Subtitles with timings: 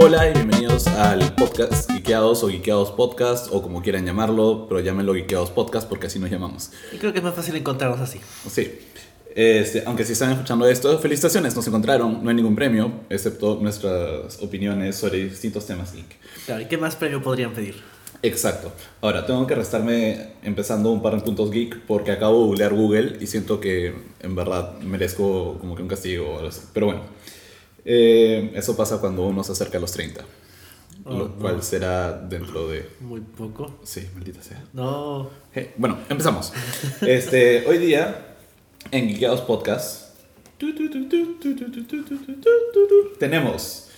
[0.00, 5.12] Hola y bienvenidos al podcast Geekeados o Geekeados Podcast o como quieran llamarlo, pero llámenlo
[5.12, 6.70] Geekeados Podcast porque así nos llamamos.
[6.92, 8.20] Y creo que es más fácil encontrarnos así.
[8.48, 8.78] Sí.
[9.34, 14.40] Este, aunque si están escuchando esto, felicitaciones, nos encontraron, no hay ningún premio, excepto nuestras
[14.40, 16.16] opiniones sobre distintos temas geek.
[16.46, 17.82] Claro, ¿y qué más premio podrían pedir?
[18.22, 18.70] Exacto.
[19.00, 23.16] Ahora, tengo que restarme empezando un par de puntos geek porque acabo de googlear Google
[23.20, 26.60] y siento que en verdad merezco como que un castigo o algo así.
[26.72, 27.00] Pero bueno,
[27.90, 30.22] eso pasa cuando uno se acerca a los 30.
[31.06, 32.86] Lo cual será dentro de...
[33.00, 33.78] Muy poco.
[33.82, 34.62] Sí, maldita sea.
[34.74, 35.30] No.
[35.78, 36.52] Bueno, empezamos.
[37.00, 38.36] este, hoy día,
[38.90, 40.08] en Guiados Podcast,
[43.18, 43.88] tenemos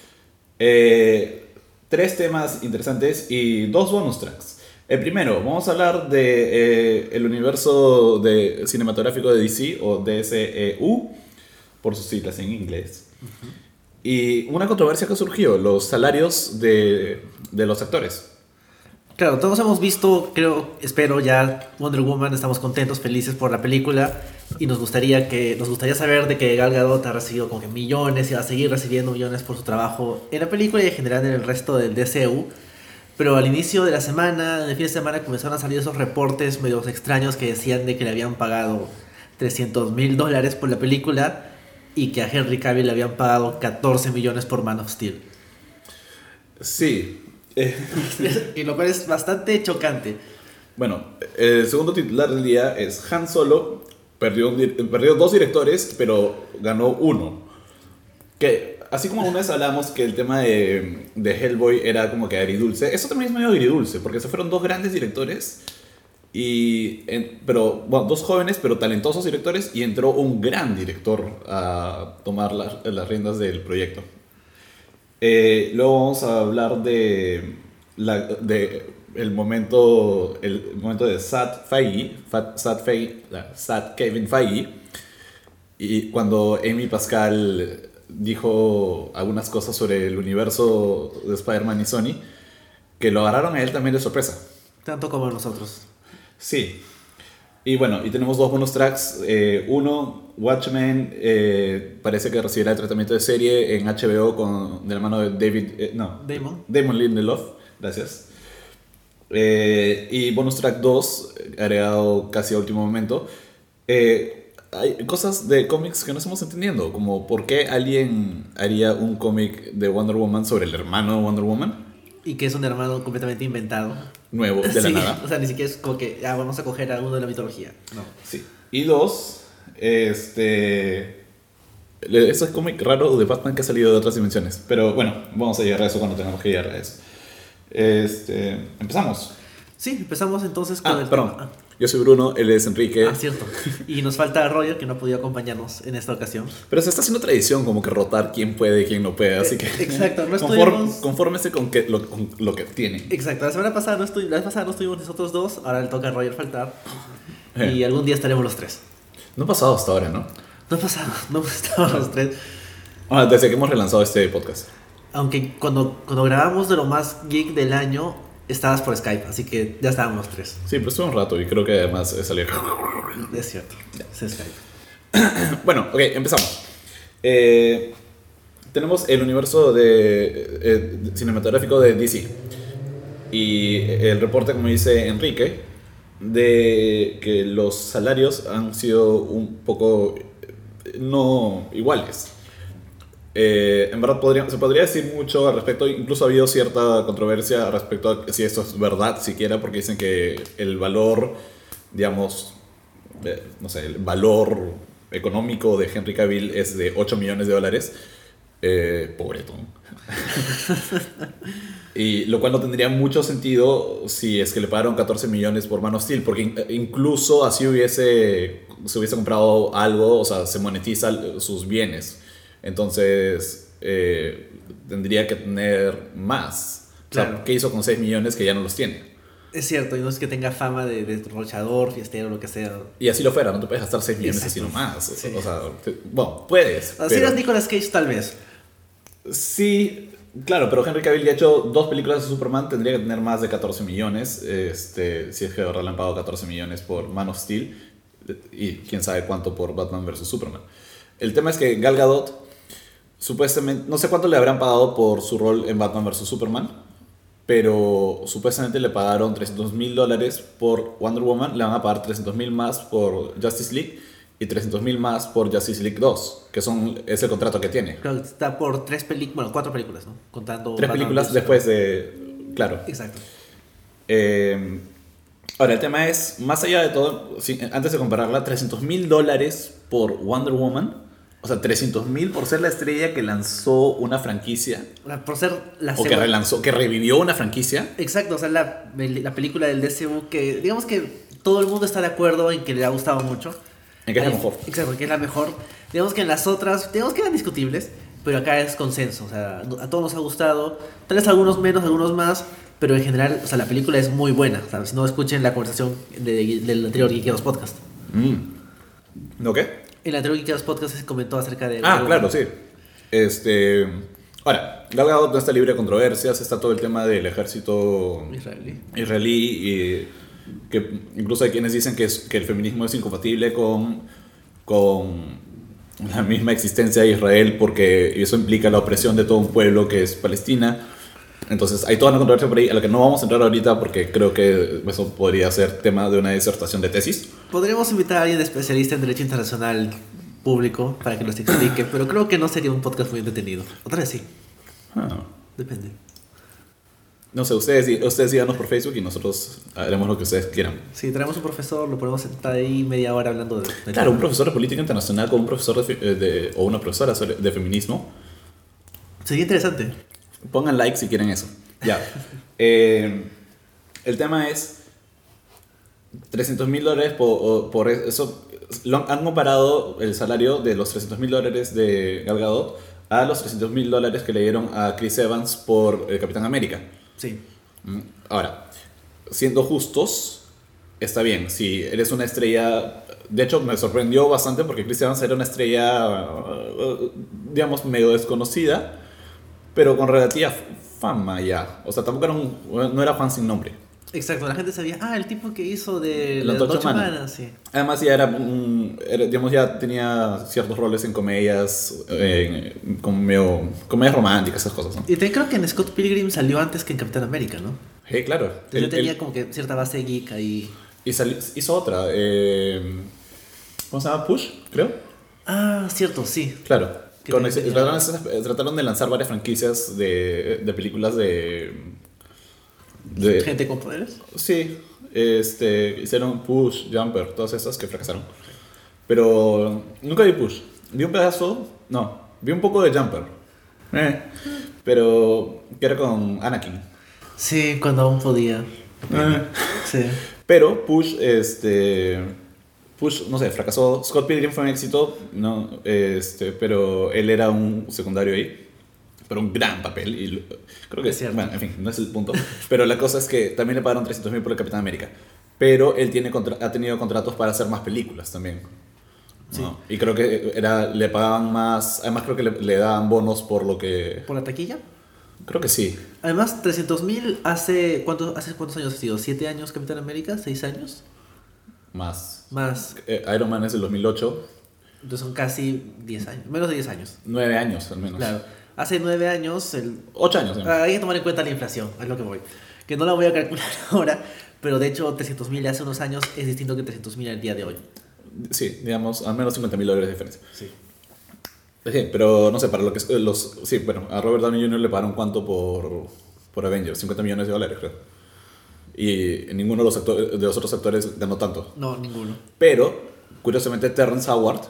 [0.56, 4.60] tres temas interesantes y dos bonus tracks.
[4.86, 11.10] El primero, vamos a hablar de el universo de cinematográfico de DC o DCEU
[11.82, 13.08] por sus siglas en inglés.
[14.02, 18.30] Y una controversia que surgió, los salarios de, de los actores.
[19.20, 24.22] Claro, todos hemos visto, creo, espero ya Wonder Woman, estamos contentos, felices por la película
[24.58, 28.30] y nos gustaría que nos gustaría saber de que Gal Gadot ha recibido como millones
[28.30, 31.26] y va a seguir recibiendo millones por su trabajo en la película y en general
[31.26, 32.46] en el resto del DCU.
[33.18, 35.96] Pero al inicio de la semana, en el fin de semana comenzaron a salir esos
[35.96, 38.88] reportes medios extraños que decían de que le habían pagado
[39.36, 41.49] 300 mil dólares por la película
[41.94, 45.20] y que a Henry Cavill le habían pagado 14 millones por Man of Steel.
[46.60, 47.22] Sí.
[48.54, 50.16] y lo cual es bastante chocante.
[50.76, 51.04] Bueno,
[51.36, 53.84] el segundo titular del día es Han Solo.
[54.18, 54.54] Perdió,
[54.90, 57.42] perdió dos directores, pero ganó uno.
[58.38, 62.38] Que, así como una vez hablamos que el tema de, de Hellboy era como que
[62.38, 65.62] agridulce, eso también es medio agridulce, porque se fueron dos grandes directores,
[66.32, 72.16] y, en- pero, bueno, dos jóvenes pero talentosos directores, y entró un gran director a
[72.24, 74.02] tomar las- las riendas del proyecto.
[75.20, 77.56] Eh, luego vamos a hablar de,
[77.96, 84.28] la, de el momento el momento de Sat Feige, Fat- Sat Feige, la- Sat Kevin
[84.28, 84.68] Feige,
[85.78, 92.14] y cuando Amy Pascal dijo algunas cosas sobre el universo de Spider-Man y Sony,
[92.98, 94.46] que lo agarraron a él también de sorpresa.
[94.84, 95.86] Tanto como nosotros.
[96.40, 96.80] Sí.
[97.64, 99.20] Y bueno, y tenemos dos bonus tracks.
[99.26, 104.94] Eh, uno, Watchmen, eh, parece que recibirá el tratamiento de serie en HBO con, de
[104.94, 105.72] la mano de David...
[105.78, 106.64] eh, no, Damon.
[106.66, 107.42] Damon Lindelof.
[107.78, 108.28] Gracias.
[109.30, 113.28] Y bonus track 2, agregado casi a último momento.
[113.86, 119.72] Hay cosas de cómics que no estamos entendiendo, como por qué alguien haría un cómic
[119.72, 121.89] de Wonder Woman sobre el hermano de Wonder Woman,
[122.24, 123.96] Y que es un hermano completamente inventado.
[124.30, 125.20] nuevo, de la Sí, nada.
[125.24, 127.26] O sea, ni siquiera es como que ah, vamos a coger a uno de la
[127.26, 127.72] mitología.
[127.94, 128.02] No.
[128.24, 128.44] Sí.
[128.70, 129.42] Y dos,
[129.76, 131.24] este.
[132.02, 134.62] Eso es cómic raro de Batman que ha salido de otras dimensiones.
[134.68, 136.98] Pero bueno, vamos a llegar a eso cuando tengamos que llegar a eso.
[137.70, 138.52] Este.
[138.80, 139.32] Empezamos.
[139.76, 141.36] Sí, empezamos entonces con Ah, el perdón.
[141.80, 143.06] Yo soy Bruno, él es Enrique.
[143.10, 143.46] Ah, cierto.
[143.88, 146.46] Y nos falta Roger, que no ha podido acompañarnos en esta ocasión.
[146.68, 149.38] Pero se está haciendo tradición como que rotar quién puede y quién no puede.
[149.38, 149.66] Así que.
[149.66, 153.06] Eh, exacto, no estuvimos- Confórmese con, que, lo, con lo que tienen.
[153.10, 155.88] Exacto, la semana pasada no estu- la vez pasada no estuvimos nosotros dos, ahora le
[155.88, 156.74] toca a Roger faltar.
[157.56, 157.72] Eh.
[157.76, 158.80] Y algún día estaremos los tres.
[159.36, 160.26] No ha pasado hasta ahora, ¿no?
[160.68, 162.36] No ha pasado, no hemos estado los tres.
[163.08, 164.68] Ah, desde que hemos relanzado este podcast.
[165.14, 168.14] Aunque cuando, cuando grabamos de lo más geek del año,
[168.52, 170.56] estabas por Skype, así que ya estábamos los tres.
[170.66, 172.46] Sí, pero estuvo un rato y creo que además eh, salió.
[173.34, 174.50] Es cierto, es Skype.
[175.64, 176.62] Bueno, ok, empezamos.
[177.22, 177.92] Eh,
[178.72, 182.28] tenemos el universo de, eh, cinematográfico de DC.
[183.32, 185.60] Y el reporte, como dice Enrique,
[186.18, 190.16] de que los salarios han sido un poco
[190.98, 192.32] no iguales.
[193.34, 197.70] Eh, en verdad podría- se podría decir mucho al respecto, incluso ha habido cierta controversia
[197.70, 201.34] respecto a si esto es verdad siquiera, porque dicen que el valor,
[201.92, 202.54] digamos,
[203.24, 204.72] eh, no sé, el valor
[205.12, 207.92] económico de Henry Cavill es de 8 millones de dólares.
[208.62, 209.68] Eh, pobretón.
[211.94, 215.80] y lo cual no tendría mucho sentido si es que le pagaron 14 millones por
[215.80, 220.58] Man of Steel, porque in- incluso así hubiese, se hubiese comprado algo, o sea, se
[220.58, 222.20] monetiza sus bienes.
[222.62, 224.50] Entonces, eh,
[224.88, 226.88] tendría que tener más.
[227.10, 227.42] O sea.
[227.44, 229.10] ¿qué hizo con 6 millones que ya no los tiene?
[229.52, 232.78] Es cierto, y no es que tenga fama de derrochador, fiestero, lo que sea.
[233.00, 234.60] Y así lo fuera, no te puedes gastar 6 millones Exacto.
[234.66, 235.04] así nomás.
[235.04, 235.34] Sí.
[235.36, 235.62] O sea,
[236.12, 237.00] bueno, puedes.
[237.00, 238.36] Así pero- eras Nicolas Cage, tal vez.
[239.30, 240.10] Sí,
[240.46, 243.40] claro, pero Henry Cavill ya ha hecho dos películas de Superman, tendría que tener más
[243.40, 247.28] de 14 millones, este, si es que verdad le han pagado 14 millones por Man
[247.28, 247.76] of Steel,
[248.52, 250.26] y quién sabe cuánto por Batman vs.
[250.26, 250.62] Superman.
[251.18, 252.48] El tema es que Gal Gadot
[253.20, 256.26] supuestamente, no sé cuánto le habrán pagado por su rol en Batman vs.
[256.26, 256.68] Superman,
[257.46, 262.34] pero supuestamente le pagaron 300 mil dólares por Wonder Woman, le van a pagar 300
[262.34, 264.00] mil más por Justice League
[264.38, 267.96] y 300 mil más por Justice League 2, que son, es el contrato que tiene.
[267.96, 270.14] Claro, está por tres películas, bueno, cuatro películas, ¿no?
[270.30, 270.74] Contando.
[270.76, 271.34] Tres Batman películas vs.
[271.34, 272.52] después de...
[272.54, 272.80] Claro.
[272.86, 273.20] Exacto.
[274.08, 274.80] Eh,
[275.58, 277.36] ahora, el tema es, más allá de todo,
[277.72, 281.09] antes de compararla, 300 mil dólares por Wonder Woman,
[281.42, 284.84] o sea, 300 mil por ser la estrella que lanzó una franquicia,
[285.24, 287.88] Por ser la o que relanzó, que revivió una franquicia.
[287.98, 292.00] Exacto, o sea, la, la película del DCU que, digamos que todo el mundo está
[292.00, 293.54] de acuerdo en que le ha gustado mucho.
[294.06, 294.54] En que es la mejor.
[294.66, 295.48] Exacto, que es la mejor.
[295.92, 297.90] Digamos que en las otras, digamos que eran discutibles,
[298.24, 299.24] pero acá es consenso.
[299.24, 300.78] O sea, a todos nos ha gustado.
[301.06, 302.44] Tal vez algunos menos, algunos más,
[302.78, 304.62] pero en general, o sea, la película es muy buena.
[304.66, 307.76] O sea, si no, escuchen la conversación de- del anterior Geekeros Podcast.
[308.12, 308.34] Mm.
[309.38, 309.79] ¿No qué?
[310.04, 311.80] En anterior Geekeros Podcast se comentó acerca de.
[311.82, 312.40] Ah, claro, sí.
[313.10, 313.86] Este.
[314.44, 318.80] Ahora, Gal Gadot no está libre de controversias, está todo el tema del ejército Israelí.
[318.96, 320.08] israelí y
[320.70, 324.02] que incluso hay quienes dicen que, es- que el feminismo es incompatible con,
[324.64, 325.38] con
[326.08, 330.02] la misma existencia de Israel porque eso implica la opresión de todo un pueblo que
[330.02, 330.88] es Palestina.
[331.48, 333.80] Entonces hay toda una controversia por ahí a la que no vamos a entrar ahorita
[333.80, 337.28] porque creo que eso podría ser tema de una disertación de tesis.
[337.50, 339.90] Podríamos invitar a alguien especialista en derecho internacional
[340.44, 343.64] público para que nos explique, pero creo que no sería un podcast muy entretenido.
[343.84, 344.22] Otra vez sí,
[344.94, 345.24] Ah.
[345.56, 345.90] depende.
[347.32, 350.80] No sé, ustedes, ustedes díganos por Facebook y nosotros haremos lo que ustedes quieran.
[350.92, 353.68] Si traemos un profesor, lo ponemos sentar ahí media hora hablando de...
[353.86, 356.80] de Claro, un profesor de política internacional con un profesor de, eh, de- o una
[356.80, 358.10] profesora de feminismo.
[359.24, 359.92] Sería interesante.
[360.50, 361.46] Pongan like si quieren eso.
[361.84, 361.98] Ya.
[362.58, 363.24] Eh,
[364.04, 364.82] el tema es
[366.30, 368.46] 300 mil dólares por, eso.
[368.84, 372.78] Han, comparado el salario de los 300 mil dólares de Gal Gadot
[373.08, 376.80] a los 300 mil dólares que le dieron a Chris Evans por el Capitán América.
[377.16, 377.40] Sí.
[377.84, 378.70] Mm, Ahora,
[379.30, 380.42] siendo justos,
[381.00, 381.50] está bien.
[381.50, 383.04] Si eres una estrella.
[383.28, 387.10] De hecho, me sorprendió bastante porque Chris Evans era una estrella, uh,
[387.52, 388.99] digamos, medio desconocida,
[389.80, 390.52] pero con relativa
[391.00, 391.80] fama ya.
[391.86, 393.72] O sea, tampoco era un, no era Juan sin nombre.
[394.12, 397.08] Exacto, la gente sabía, ah, el tipo que hizo de La la Antorcha Noche Humana.
[397.08, 397.48] Humana, sí.
[397.72, 403.70] Además, ya era, un- era, digamos, ya tenía ciertos roles en comedias, eh, como medio,
[403.88, 404.96] comedias románticas, esas cosas.
[404.96, 405.02] ¿no?
[405.08, 407.72] Y también creo que en Scott Pilgrim salió antes que en Capitán América, ¿no?
[408.06, 408.46] Sí, claro.
[408.64, 410.70] Entonces yo tenía como que cierta base geek ahí.
[411.06, 412.06] y sali- hizo otra.
[412.10, 412.82] eh,
[413.88, 414.26] ¿Cómo se llama?
[414.26, 414.92] Push, creo.
[415.46, 416.54] Ah, cierto, sí.
[416.66, 417.08] Claro.
[417.28, 421.72] Con ese- trataron, esas- trataron de lanzar varias franquicias de, de películas de,
[423.04, 423.40] de.
[423.42, 424.20] Gente con poderes.
[424.36, 424.78] Sí.
[425.12, 428.22] Este, hicieron Push, Jumper, todas esas que fracasaron.
[429.06, 430.60] Pero nunca vi Push.
[430.92, 431.68] Vi un pedazo.
[431.88, 433.22] No, vi un poco de Jumper.
[433.92, 434.22] Eh,
[434.84, 436.80] pero que era con Anakin.
[437.36, 438.58] Sí, cuando aún podía.
[439.12, 439.42] Eh.
[439.84, 440.04] Sí.
[440.46, 442.22] Pero Push, este.
[443.00, 444.04] Push, no sé, fracasó.
[444.04, 448.68] Scott Pilgrim fue un éxito, no, este, pero él era un secundario ahí.
[449.26, 450.14] Pero un gran papel.
[450.20, 450.44] Y
[450.88, 451.36] creo que Es cierto.
[451.36, 452.32] Bueno, en fin, no es el punto.
[452.68, 455.08] pero la cosa es que también le pagaron 300 mil por el Capitán América.
[455.56, 458.60] Pero él tiene contra- ha tenido contratos para hacer más películas también.
[459.50, 459.62] Sí.
[459.62, 459.78] ¿no?
[459.88, 462.00] Y creo que era, le pagaban más.
[462.00, 464.22] Además, creo que le, le daban bonos por lo que.
[464.26, 464.78] ¿Por la taquilla?
[465.46, 465.98] Creo que sí.
[466.22, 469.16] Además, 300 mil hace, ¿cuántos, ¿hace cuántos años ha sido?
[469.16, 470.36] ¿Siete años Capitán América?
[470.38, 471.04] ¿Seis años?
[471.92, 472.46] Más.
[472.50, 472.96] Más.
[473.06, 474.48] Eh, Iron Man es del 2008.
[475.02, 476.46] Entonces son casi 10 años.
[476.46, 477.18] Menos de 10 años.
[477.24, 478.18] Nueve años al menos.
[478.18, 478.42] Claro.
[478.76, 480.00] Hace 9 años, el...
[480.14, 480.56] Ocho años.
[480.56, 480.64] ¿no?
[480.70, 482.40] ah, hay que tomar en cuenta la inflación, es lo que voy.
[482.86, 484.24] Que no la voy a calcular ahora,
[484.60, 487.54] pero de hecho 300 mil hace unos años es distinto que 300 mil al día
[487.54, 487.76] de hoy.
[488.50, 490.40] Sí, digamos, al menos 50 mil dólares de diferencia.
[490.52, 490.70] Sí.
[491.84, 493.58] Sí, pero no sé, para lo que los.
[493.64, 494.80] Sí, bueno, a Robert Downey Jr.
[494.80, 496.06] le pagaron cuánto por,
[496.52, 497.92] por Avengers, 50 millones de dólares, creo.
[499.02, 501.72] Y ninguno de los, actores, de los otros actores ganó tanto.
[501.76, 502.36] No, ninguno.
[502.58, 503.00] Pero,
[503.42, 504.60] curiosamente, Terrence Howard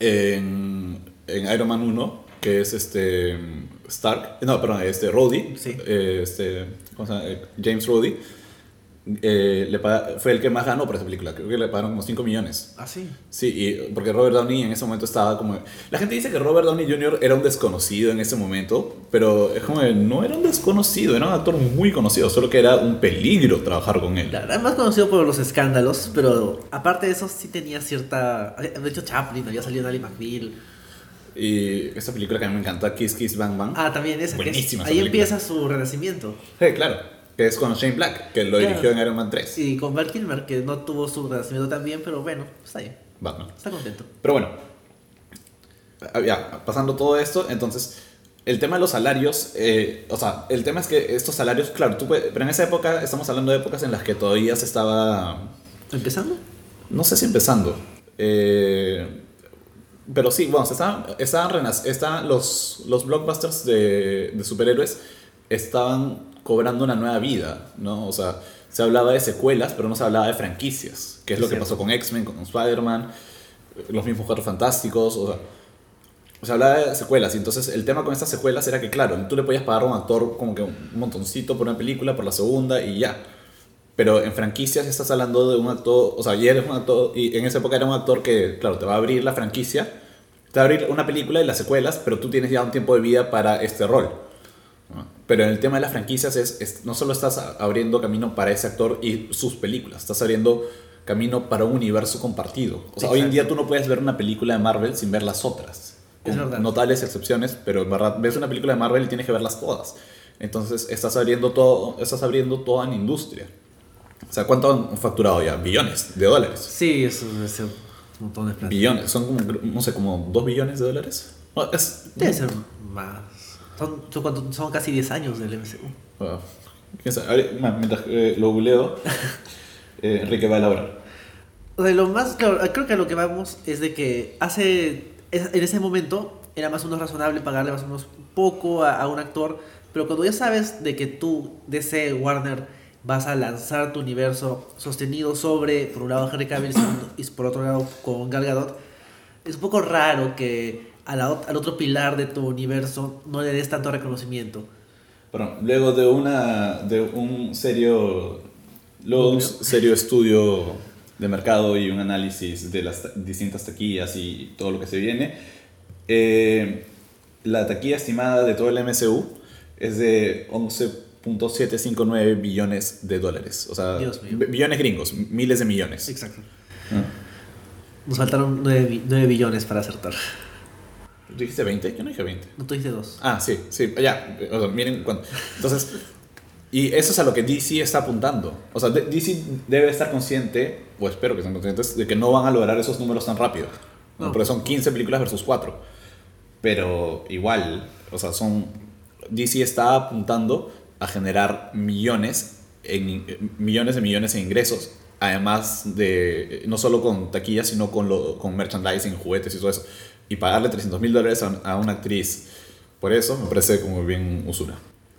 [0.00, 3.36] en, en Iron Man 1, que es este.
[3.88, 5.76] Stark, no, perdón, este Rhodey, Sí.
[5.86, 6.66] eh, este,
[6.96, 7.24] ¿cómo se llama?
[7.28, 8.16] Eh, James Rhodey,
[9.22, 11.32] eh, le paga- fue el que más ganó por esa película.
[11.34, 12.74] Creo que le pagaron como 5 millones.
[12.76, 13.08] Ah, sí.
[13.30, 15.58] Sí, y porque Robert Downey en ese momento estaba como...
[15.90, 17.20] La gente dice que Robert Downey Jr.
[17.22, 21.26] era un desconocido en ese momento, pero es como que no era un desconocido, era
[21.28, 24.28] un actor muy conocido, solo que era un peligro trabajar con él.
[24.34, 28.56] Era más conocido por los escándalos, pero aparte de eso sí tenía cierta...
[28.58, 30.52] De hecho Chaplin había salido Ali McBeal.
[31.34, 33.74] Y esta película que a mí me encanta, Kiss Kiss Bang Bang.
[33.76, 34.36] Ah, también esa.
[34.38, 35.22] que es- Buenísima esa ahí película.
[35.24, 36.34] empieza su renacimiento.
[36.58, 36.96] Sí, claro,
[37.36, 38.66] que es con Shane Black, que lo Claro.
[38.68, 39.58] dirigió en Iron Man 3.
[39.58, 42.96] Y con Val Kilmer, que no tuvo su renacimiento tan bien, pero bueno, está bien.
[43.20, 43.48] Batman.
[43.56, 44.04] Está contento.
[44.22, 44.48] Pero bueno,
[46.14, 47.98] ah, ya, pasando todo esto, entonces,
[48.44, 51.96] el tema de los salarios, eh, o sea, el tema es que estos salarios, claro,
[51.96, 54.64] tú puedes- pero en esa época, estamos hablando de épocas en las que todavía se
[54.64, 55.50] estaba,
[55.92, 56.36] ¿Empezando?
[56.90, 57.76] no sé si empezando,
[58.18, 59.22] eh,
[60.14, 65.00] pero sí, bueno, se estaban, estaban, estaban los, los blockbusters de, de superhéroes
[65.48, 68.06] estaban cobrando una nueva vida, ¿no?
[68.06, 68.36] O sea,
[68.70, 71.76] se hablaba de secuelas, pero no se hablaba de franquicias, que es lo que pasó
[71.76, 73.10] con X-Men, con Spider-Man,
[73.88, 75.36] los mismos Cuatro Fantásticos, o sea,
[76.42, 79.34] se hablaba de secuelas, y entonces el tema con estas secuelas era que, claro, tú
[79.34, 82.32] le podías pagar a un actor como que un montoncito por una película, por la
[82.32, 83.16] segunda, y ya.
[83.96, 87.36] Pero en franquicias estás hablando de un actor, o sea, ya eres un actor, y
[87.36, 89.90] en esa época era un actor que, claro, te va a abrir la franquicia,
[90.52, 92.94] te va a abrir una película y las secuelas, pero tú tienes ya un tiempo
[92.94, 94.25] de vida para este rol.
[95.26, 98.50] Pero en el tema de las franquicias es, es- no solo estás abriendo camino para
[98.52, 100.64] ese actor y sus películas, estás abriendo
[101.04, 102.84] camino para un universo compartido.
[102.94, 103.32] O sea, hoy en Exacto.
[103.32, 105.94] día tú no puedes ver una película de Marvel sin ver las otras.
[106.24, 109.32] Es Con notables excepciones, pero en verdad ves una película de Marvel y tienes que
[109.32, 109.94] verlas todas.
[110.40, 113.46] Entonces estás abriendo todo, estás abriendo toda una industria.
[114.28, 115.54] O sea, ¿cuánto han facturado ya?
[115.56, 116.58] Billones de dólares.
[116.60, 117.70] Sí, eso es un
[118.20, 118.68] montón de plata.
[118.68, 121.32] Billones, son como, no sé, como 2 billones de dólares.
[121.54, 122.50] No, es, Debe ser
[122.92, 123.20] más.
[123.78, 125.86] Son, son, son casi 10 años del MCU.
[127.60, 128.96] Ma- mientras eh, lo googleo,
[130.02, 130.98] eh, Enrique va a elaborar.
[131.76, 135.12] O sea, lo más, claro, creo que a lo que vamos es de que hace,
[135.30, 139.08] en ese momento era más o menos razonable pagarle más o menos poco a, a
[139.08, 139.58] un actor,
[139.92, 142.66] pero cuando ya sabes de que tú, DC, Warner,
[143.04, 146.72] vas a lanzar tu universo sostenido sobre, por un lado, Henry Cavill
[147.16, 148.76] y por otro lado, con Gal Gadot,
[149.44, 153.52] es un poco raro que a la al otro pilar de tu universo no le
[153.52, 154.66] des tanto reconocimiento.
[155.32, 158.40] Perdón, luego de, una, de un serio,
[159.04, 160.64] luego un serio estudio
[161.18, 164.98] de mercado y un análisis de las ta- distintas taquillas y todo lo que se
[164.98, 165.34] viene,
[166.08, 166.86] eh,
[167.44, 169.24] la taquilla estimada de todo el MCU
[169.78, 173.66] es de 11.759 billones de dólares.
[173.70, 173.98] O sea,
[174.48, 176.08] billones gringos, miles de millones.
[176.08, 176.40] Exacto.
[176.92, 177.02] Ah.
[178.06, 180.14] Nos faltaron 9, billones para acertar.
[181.36, 181.96] ¿Tú dijiste 20?
[181.96, 182.48] Yo no dije 20.
[182.56, 183.18] No, tú dijiste dos.
[183.20, 184.38] Ah, sí, sí, ya.
[184.50, 185.28] O sea, miren cuánto.
[185.56, 185.96] Entonces,
[186.70, 188.56] y eso es a lo que DC está apuntando.
[188.72, 192.46] O sea, DC debe estar consciente, o espero que estén conscientes, de que no van
[192.46, 193.66] a lograr esos números tan rápido.
[194.18, 194.26] ¿no?
[194.26, 194.32] No.
[194.32, 195.78] Porque son 15 películas versus 4.
[196.62, 198.66] Pero igual, o sea, son.
[199.28, 203.24] DC está apuntando a generar millones, en,
[203.58, 204.92] millones de millones en ingresos.
[205.18, 209.84] Además de, no solo con taquillas, sino con, lo, con merchandising, juguetes y todo eso.
[210.28, 212.48] Y pagarle 300 mil dólares a, una actriz.
[213.00, 214.74] Por eso me parece como bien usura.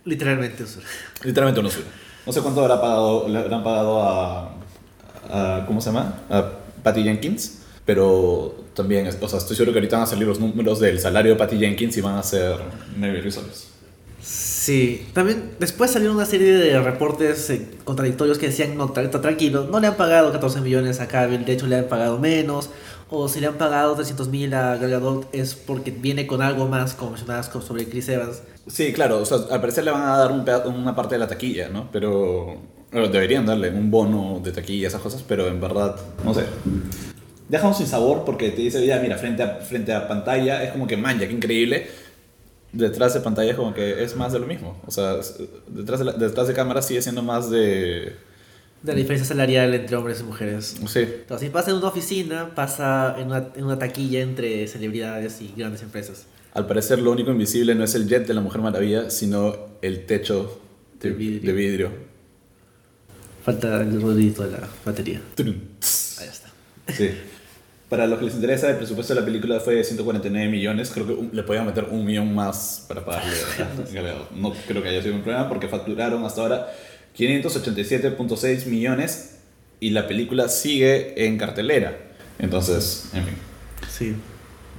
[0.06, 0.82] Literalmente, sea.
[1.24, 1.86] Literalmente una usura.
[2.26, 4.56] No sé cuánto habrá pagado, le habrán pagado a,
[5.30, 6.22] a- ¿Cómo se llama?
[6.30, 6.52] A
[6.84, 7.60] Patty Jenkins.
[7.86, 11.32] Pero también, o sea, estoy seguro que ahorita van a salir los números del salario
[11.34, 12.58] de Patty Jenkins y van a ser
[12.98, 13.70] muy risoles.
[14.22, 19.70] Sí, también después salieron una serie de reportes eh, contradictorios que decían, no, está tranquilo,
[19.72, 22.70] no le han pagado 14 millones a Cavill, de hecho le han pagado menos,
[23.10, 26.68] o si le han pagado 300 mil a Gal Gadot es porque viene con algo
[26.68, 28.42] más, como mencionabas sobre Chris Evans.
[28.68, 30.32] Sí, claro, al parecer le van a dar
[30.68, 31.90] una parte de la taquilla, ¿no?
[31.92, 32.58] Pero
[32.92, 36.44] deberían darle un bono de taquilla, esas cosas, pero en verdad, no sé.
[37.50, 40.86] Dejamos sin sabor porque te dice, ya, mira, frente a, frente a pantalla es como
[40.86, 41.88] que, man, ya, qué increíble.
[42.74, 44.76] Detrás de pantalla es como que es más de lo mismo.
[44.86, 45.16] O sea,
[45.68, 48.18] detrás de, la- detrás de cámara sigue siendo más de...
[48.84, 50.78] De la diferencia salarial entre hombres y mujeres.
[50.88, 55.42] Sí, Entonces, si pasa en una oficina, pasa en una, en una taquilla entre celebridades
[55.42, 56.26] y grandes empresas.
[56.54, 60.06] al parecer lo único invisible no es el jet de la Mujer Maravilla, sino el
[60.06, 60.62] techo
[61.02, 61.52] de, De vidrio.
[61.52, 61.92] de vidrio.
[63.44, 65.22] Falta el ruidito de la batería.
[65.40, 66.50] Ahí está.
[66.94, 67.12] Sí.
[67.90, 70.92] Para los que les interesa, el presupuesto de la película fue de 149 millones.
[70.94, 73.32] Creo que un- le podían meter un millón más para pagarle.
[74.36, 76.68] No creo que haya sido un problema porque facturaron hasta ahora
[77.18, 79.36] 587.6 millones
[79.80, 81.98] y la película sigue en cartelera.
[82.40, 83.36] Entonces, en fin.
[83.90, 84.16] Sí.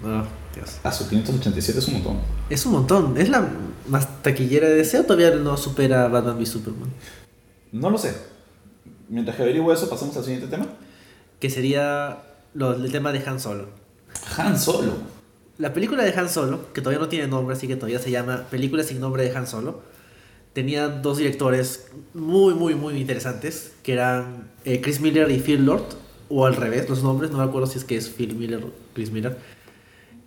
[0.02, 0.78] No, Dios.
[0.84, 2.20] Ah, su 587 es un montón.
[2.50, 3.16] Es un montón.
[3.18, 3.48] ¿Es la
[3.88, 6.90] más taquillera de DC o todavía no supera Batman v Superman?
[7.72, 8.14] No lo sé.
[9.08, 10.66] Mientras que averiguo eso, pasamos al siguiente tema.
[11.40, 12.18] Que sería
[12.54, 13.68] lo- el tema de Han Solo.
[14.36, 14.92] Han Solo.
[15.58, 18.44] La película de Han Solo, que todavía no tiene nombre, así que todavía se llama
[18.50, 19.82] Película sin nombre de Han Solo,
[20.58, 25.84] tenía dos directores muy, muy, muy interesantes, que eran eh, Chris Miller y Phil Lord,
[26.28, 28.72] o al revés, los nombres, no me acuerdo si es que es Phil Miller o
[28.92, 29.36] Chris Miller.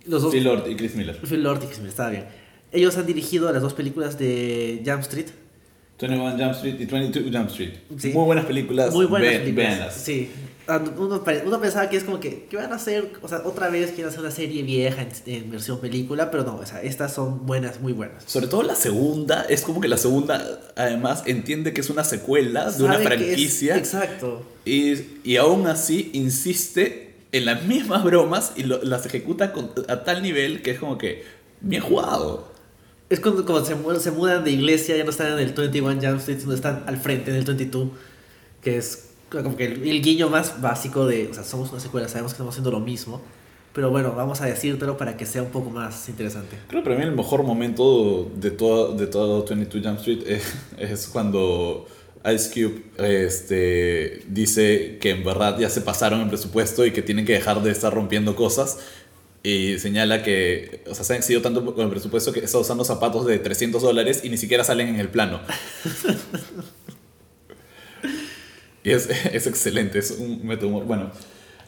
[0.05, 1.19] Los dos, Phil Lord y Chris Miller.
[1.21, 2.23] Phil Lord y Chris Miller, estaba bien.
[2.71, 5.27] Ellos han dirigido las dos películas de Jump Street,
[6.01, 7.73] 21 Jump Street y 22 Jump Street.
[7.97, 8.09] Sí.
[8.09, 8.93] Muy buenas películas.
[8.93, 9.67] Muy buenas Ve- películas.
[9.69, 9.95] véanlas.
[9.95, 10.29] Sí.
[10.67, 13.11] Ah, Uno, uno pensaba que es como que, ¿qué van a hacer?
[13.21, 16.55] O sea, otra vez quieren hacer una serie vieja en, en versión película, pero no,
[16.57, 18.23] o sea, estas son buenas, muy buenas.
[18.25, 22.69] Sobre todo la segunda, es como que la segunda además entiende que es una secuela
[22.71, 24.43] de una es- franquicia exacto.
[24.63, 24.93] y,
[25.23, 30.21] y aún así insiste en las mismas bromas y lo- las ejecuta con- a tal
[30.21, 31.23] nivel que es como que
[31.59, 32.50] bien jugado.
[33.11, 36.01] Es cuando, cuando se, mu- se mudan de iglesia, ya no están en el 21
[36.01, 37.89] Jump Street, sino están al frente en el 22,
[38.63, 42.07] que es como que el, el guiño más básico de, o sea, somos una secuela,
[42.07, 43.21] sabemos que estamos haciendo lo mismo,
[43.73, 46.57] pero bueno, vamos a decírtelo para que sea un poco más interesante.
[46.67, 50.53] Creo que para mí el mejor momento de todo, de todo 22 Jump Street es,
[50.77, 51.85] es cuando
[52.33, 52.83] Ice Cube
[53.25, 57.61] este, dice que en verdad ya se pasaron el presupuesto y que tienen que dejar
[57.63, 58.79] de estar rompiendo cosas.
[59.43, 62.85] Y señala que, o sea, se han excedido tanto con el presupuesto que está usando
[62.85, 65.41] zapatos de 300 dólares y ni siquiera salen en el plano.
[68.83, 70.85] y es, es excelente, es un método humor.
[70.85, 71.11] Bueno,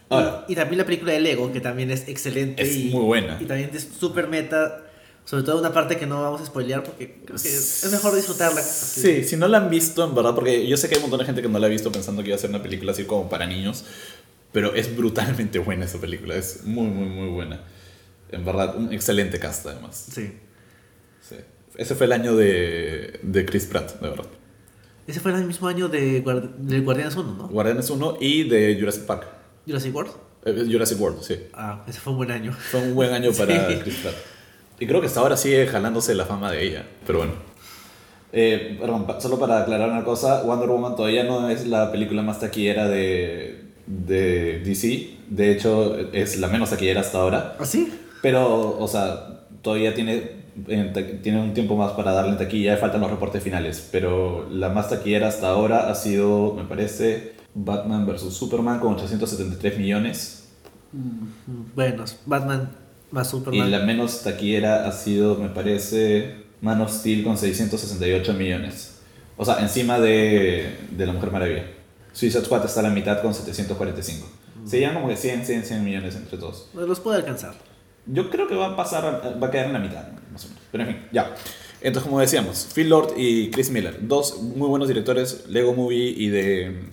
[0.09, 2.61] ahora, Y, y también la película de Lego, que también es excelente.
[2.61, 3.39] Es y, muy buena.
[3.41, 4.83] Y también es súper meta,
[5.25, 8.15] sobre todo una parte que no vamos a spoilear porque creo que es, es mejor
[8.15, 8.61] disfrutarla.
[8.61, 11.21] Sí, si no la han visto, en verdad, porque yo sé que hay un montón
[11.21, 13.05] de gente que no la ha visto pensando que iba a ser una película así
[13.05, 13.83] como para niños,
[14.53, 17.61] pero es brutalmente buena esa película, es muy, muy, muy buena.
[18.31, 20.07] En verdad, un excelente cast además.
[20.11, 20.31] Sí.
[21.21, 21.35] Sí.
[21.75, 24.27] Ese fue el año de, de Chris Pratt, de verdad.
[25.05, 26.23] Ese fue el mismo año de
[26.57, 27.47] del Guardianes 1, ¿no?
[27.49, 29.27] Guardianes 1 y de Jurassic Park.
[29.67, 30.11] Jurassic World.
[30.45, 31.39] Eh, Jurassic World, sí.
[31.53, 32.53] Ah, ese fue un buen año.
[32.53, 33.79] Fue un buen año para Sí.
[33.81, 34.15] Chris Pratt.
[34.79, 37.33] Y creo que hasta ahora sigue jalándose la fama de ella, pero bueno.
[38.31, 42.39] Eh, perdón, solo para aclarar una cosa, Wonder Woman todavía no es la película más
[42.39, 45.17] taquillera de, de DC.
[45.29, 47.55] De hecho, es la menos taquillera hasta ahora.
[47.59, 47.91] ¿Ah, sí?
[48.21, 50.21] Pero, o sea, todavía tiene,
[51.21, 52.77] tiene un tiempo más para darle en taquilla.
[52.77, 53.87] Faltan los reportes finales.
[53.91, 58.33] Pero la más taquillera hasta ahora ha sido, me parece, Batman vs.
[58.33, 60.49] Superman con 873 millones.
[61.75, 62.69] Bueno, Batman
[63.11, 63.71] más Y Superman.
[63.71, 68.99] la menos taquillera ha sido, me parece, Man of Steel con 668 millones.
[69.37, 71.65] O sea, encima de, de La Mujer Maravilla.
[72.13, 74.27] Suicide Squad está a la mitad con 745.
[74.65, 76.69] Se llevan como que 100, 100, 100 millones entre todos.
[76.73, 77.55] Los puede alcanzar.
[78.05, 80.63] Yo creo que va a pasar, va a quedar en la mitad, más o menos.
[80.71, 81.35] Pero en fin, ya.
[81.81, 86.29] Entonces, como decíamos, Phil Lord y Chris Miller, dos muy buenos directores, Lego Movie y
[86.29, 86.89] de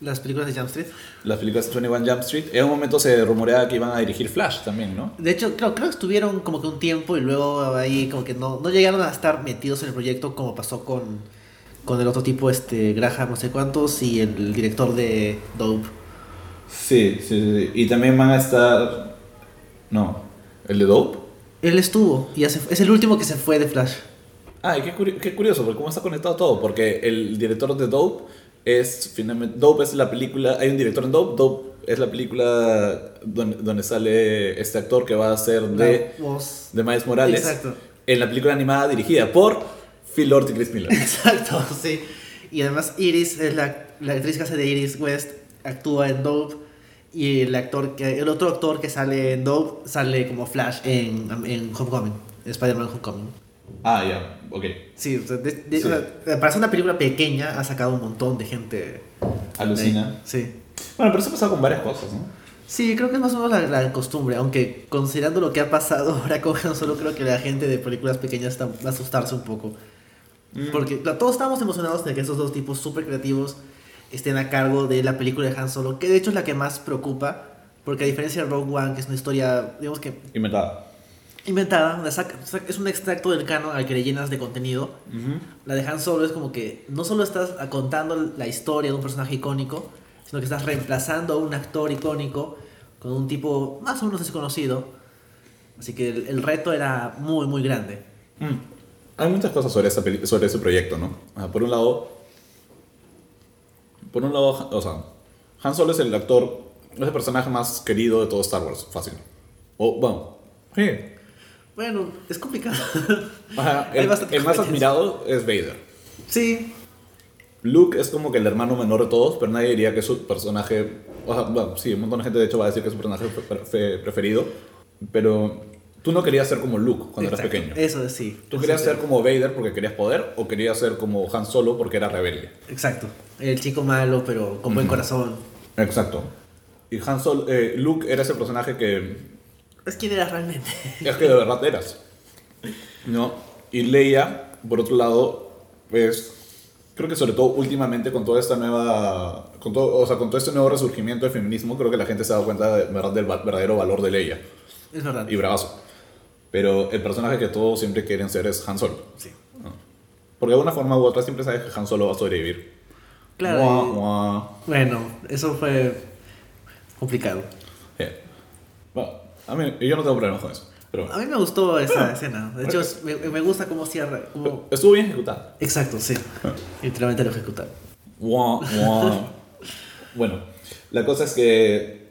[0.00, 0.86] Las películas de Jump Street.
[1.24, 2.44] las películas 21 Jump Street.
[2.52, 5.12] En un momento se rumoreaba que iban a dirigir Flash también, ¿no?
[5.18, 8.34] De hecho, creo, creo que estuvieron como que un tiempo y luego ahí como que
[8.34, 11.20] no, no llegaron a estar metidos en el proyecto como pasó con,
[11.84, 15.86] con el otro tipo, este Graham, no sé cuántos, y el director de Dope.
[16.70, 17.70] Sí, sí, sí.
[17.74, 19.16] Y también van a estar.
[19.90, 20.22] No,
[20.68, 21.18] el de Dope.
[21.62, 23.92] Él estuvo y ya se fue- es el último que se fue de Flash.
[24.62, 26.60] Ah, y qué, curi- qué curioso, porque cómo está conectado todo.
[26.60, 28.24] Porque el director de Dope
[28.64, 29.58] es finalmente.
[29.58, 30.56] Dope es la película.
[30.60, 31.36] Hay un director en Dope.
[31.36, 36.24] Dope es la película donde, donde sale este actor que va a ser de, La
[36.24, 36.70] voz.
[36.72, 37.40] de Miles Morales.
[37.40, 37.74] Exacto.
[38.06, 39.58] En la película animada dirigida por
[40.14, 40.92] Phil Lord y Chris Miller.
[40.92, 42.00] Exacto, sí.
[42.50, 45.30] Y además Iris, es la, la actriz que hace de Iris West,
[45.64, 46.56] actúa en Dope.
[47.14, 51.28] Y el actor que, el otro actor que sale en Dope sale como Flash en,
[51.44, 53.28] en Homecoming, en Spider-Man Homecoming.
[53.84, 54.64] ah, ya, ok.
[54.94, 55.82] Sí, de- de- Sí.
[55.82, 59.02] sea, para ser una película pequeña ha sacado un montón de gente.
[59.58, 60.20] Alucina.
[60.24, 60.52] Sí.
[60.96, 62.20] Bueno, pero eso ha pasado con varias cosas, ¿no?
[62.66, 65.68] Sí, creo que es más o menos la, la costumbre, aunque considerando lo que ha
[65.70, 69.34] pasado ahora con Solo, creo que la gente de películas pequeñas está, va a asustarse
[69.34, 69.74] un poco.
[70.70, 73.56] Porque claro, todos estábamos emocionados de que esos dos tipos súper creativos
[74.10, 76.52] estén a cargo de la película de Han Solo, que de hecho es la que
[76.52, 77.44] más preocupa,
[77.84, 80.86] porque a diferencia de Rogue One, que es una historia, digamos que Inventada.
[81.46, 84.90] inventada, saca- saca- es un extracto del canon al que le llenas de contenido,
[85.64, 89.02] la de Han Solo es como que no solo estás contando la historia de un
[89.02, 89.88] personaje icónico,
[90.26, 92.58] sino que estás reemplazando a un actor icónico
[92.98, 94.86] con un tipo más o menos desconocido.
[95.78, 98.02] Así que el, el reto era muy, muy grande.
[98.38, 98.71] Mm.
[99.16, 101.16] Hay muchas cosas sobre, esa peli- sobre ese proyecto, ¿no?
[101.36, 102.08] Ah, por un lado,
[104.12, 105.04] por un lado, o sea,
[105.62, 106.60] Han Solo es el actor,
[106.94, 109.14] es el personaje más querido de todo Star Wars, fácil.
[109.78, 110.36] O, bueno,
[110.74, 110.88] sí.
[111.76, 112.76] Bueno, es complicado.
[113.56, 115.76] Ajá, el, el más admirado es Vader.
[116.28, 116.74] sí,
[117.64, 120.26] Luke es como que el hermano menor de todos, pero nadie diría que es su
[120.26, 120.90] personaje.
[121.28, 122.92] O sea, bueno, sí, un montón de gente de hecho va a decir que es
[122.94, 124.44] su personaje pre- pre- preferido.
[125.12, 125.62] Pero
[126.02, 127.48] tú no querías ser como Luke cuando exacto.
[127.56, 127.86] eras pequeño.
[127.86, 128.40] Eso sí.
[128.48, 131.96] ¿Tú querías ser como Vader porque querías poder o querías ser como Han Solo porque
[131.96, 132.50] era rebelde?
[132.68, 133.06] Exacto.
[133.38, 135.36] El chico malo, pero con buen corazón.
[135.76, 136.22] Exacto.
[136.90, 139.16] Y Han Solo, eh, Luke era ese personaje que
[139.86, 140.70] Es quien eras realmente.
[141.00, 141.98] es que de verdad eras.
[143.06, 143.32] ¿No?
[143.70, 145.50] Y Leia, por otro lado,
[145.90, 146.38] es
[146.94, 150.38] creo que sobre todo últimamente con toda esta nueva, con todo, o sea, con todo
[150.38, 153.12] este nuevo resurgimiento del feminismo, creo que la gente se ha dado cuenta de, verdad,
[153.12, 154.40] del verdadero valor de Leia
[154.92, 155.26] Es verdad.
[155.28, 155.81] y bravazo.
[156.52, 158.98] Pero el personaje que todos siempre quieren ser es Han Solo.
[159.16, 159.30] Sí.
[159.62, 159.72] ¿no?
[160.38, 162.72] Porque de alguna forma u otra siempre sabes que Han Solo va a sobrevivir.
[163.38, 163.58] Claro.
[163.64, 164.50] Mua, y- mua.
[164.66, 165.96] Bueno, eso fue
[167.00, 167.42] complicado.
[167.98, 168.04] Sí.
[168.94, 169.10] Bueno,
[169.48, 170.68] a mí, yo no tengo problemas con eso.
[170.90, 172.12] Pero A mí me gustó esa Ah.
[172.12, 172.52] escena.
[172.54, 174.24] De hecho, es- me, me gusta cómo cierra.
[174.34, 174.66] Cómo...
[174.70, 175.52] estuvo bien ejecutado.
[175.58, 176.14] Exacto, sí.
[176.82, 177.72] Literalmente lo ejecutaron.
[178.20, 179.26] Mua, mua.
[180.14, 180.40] bueno,
[180.90, 182.01] la cosa es que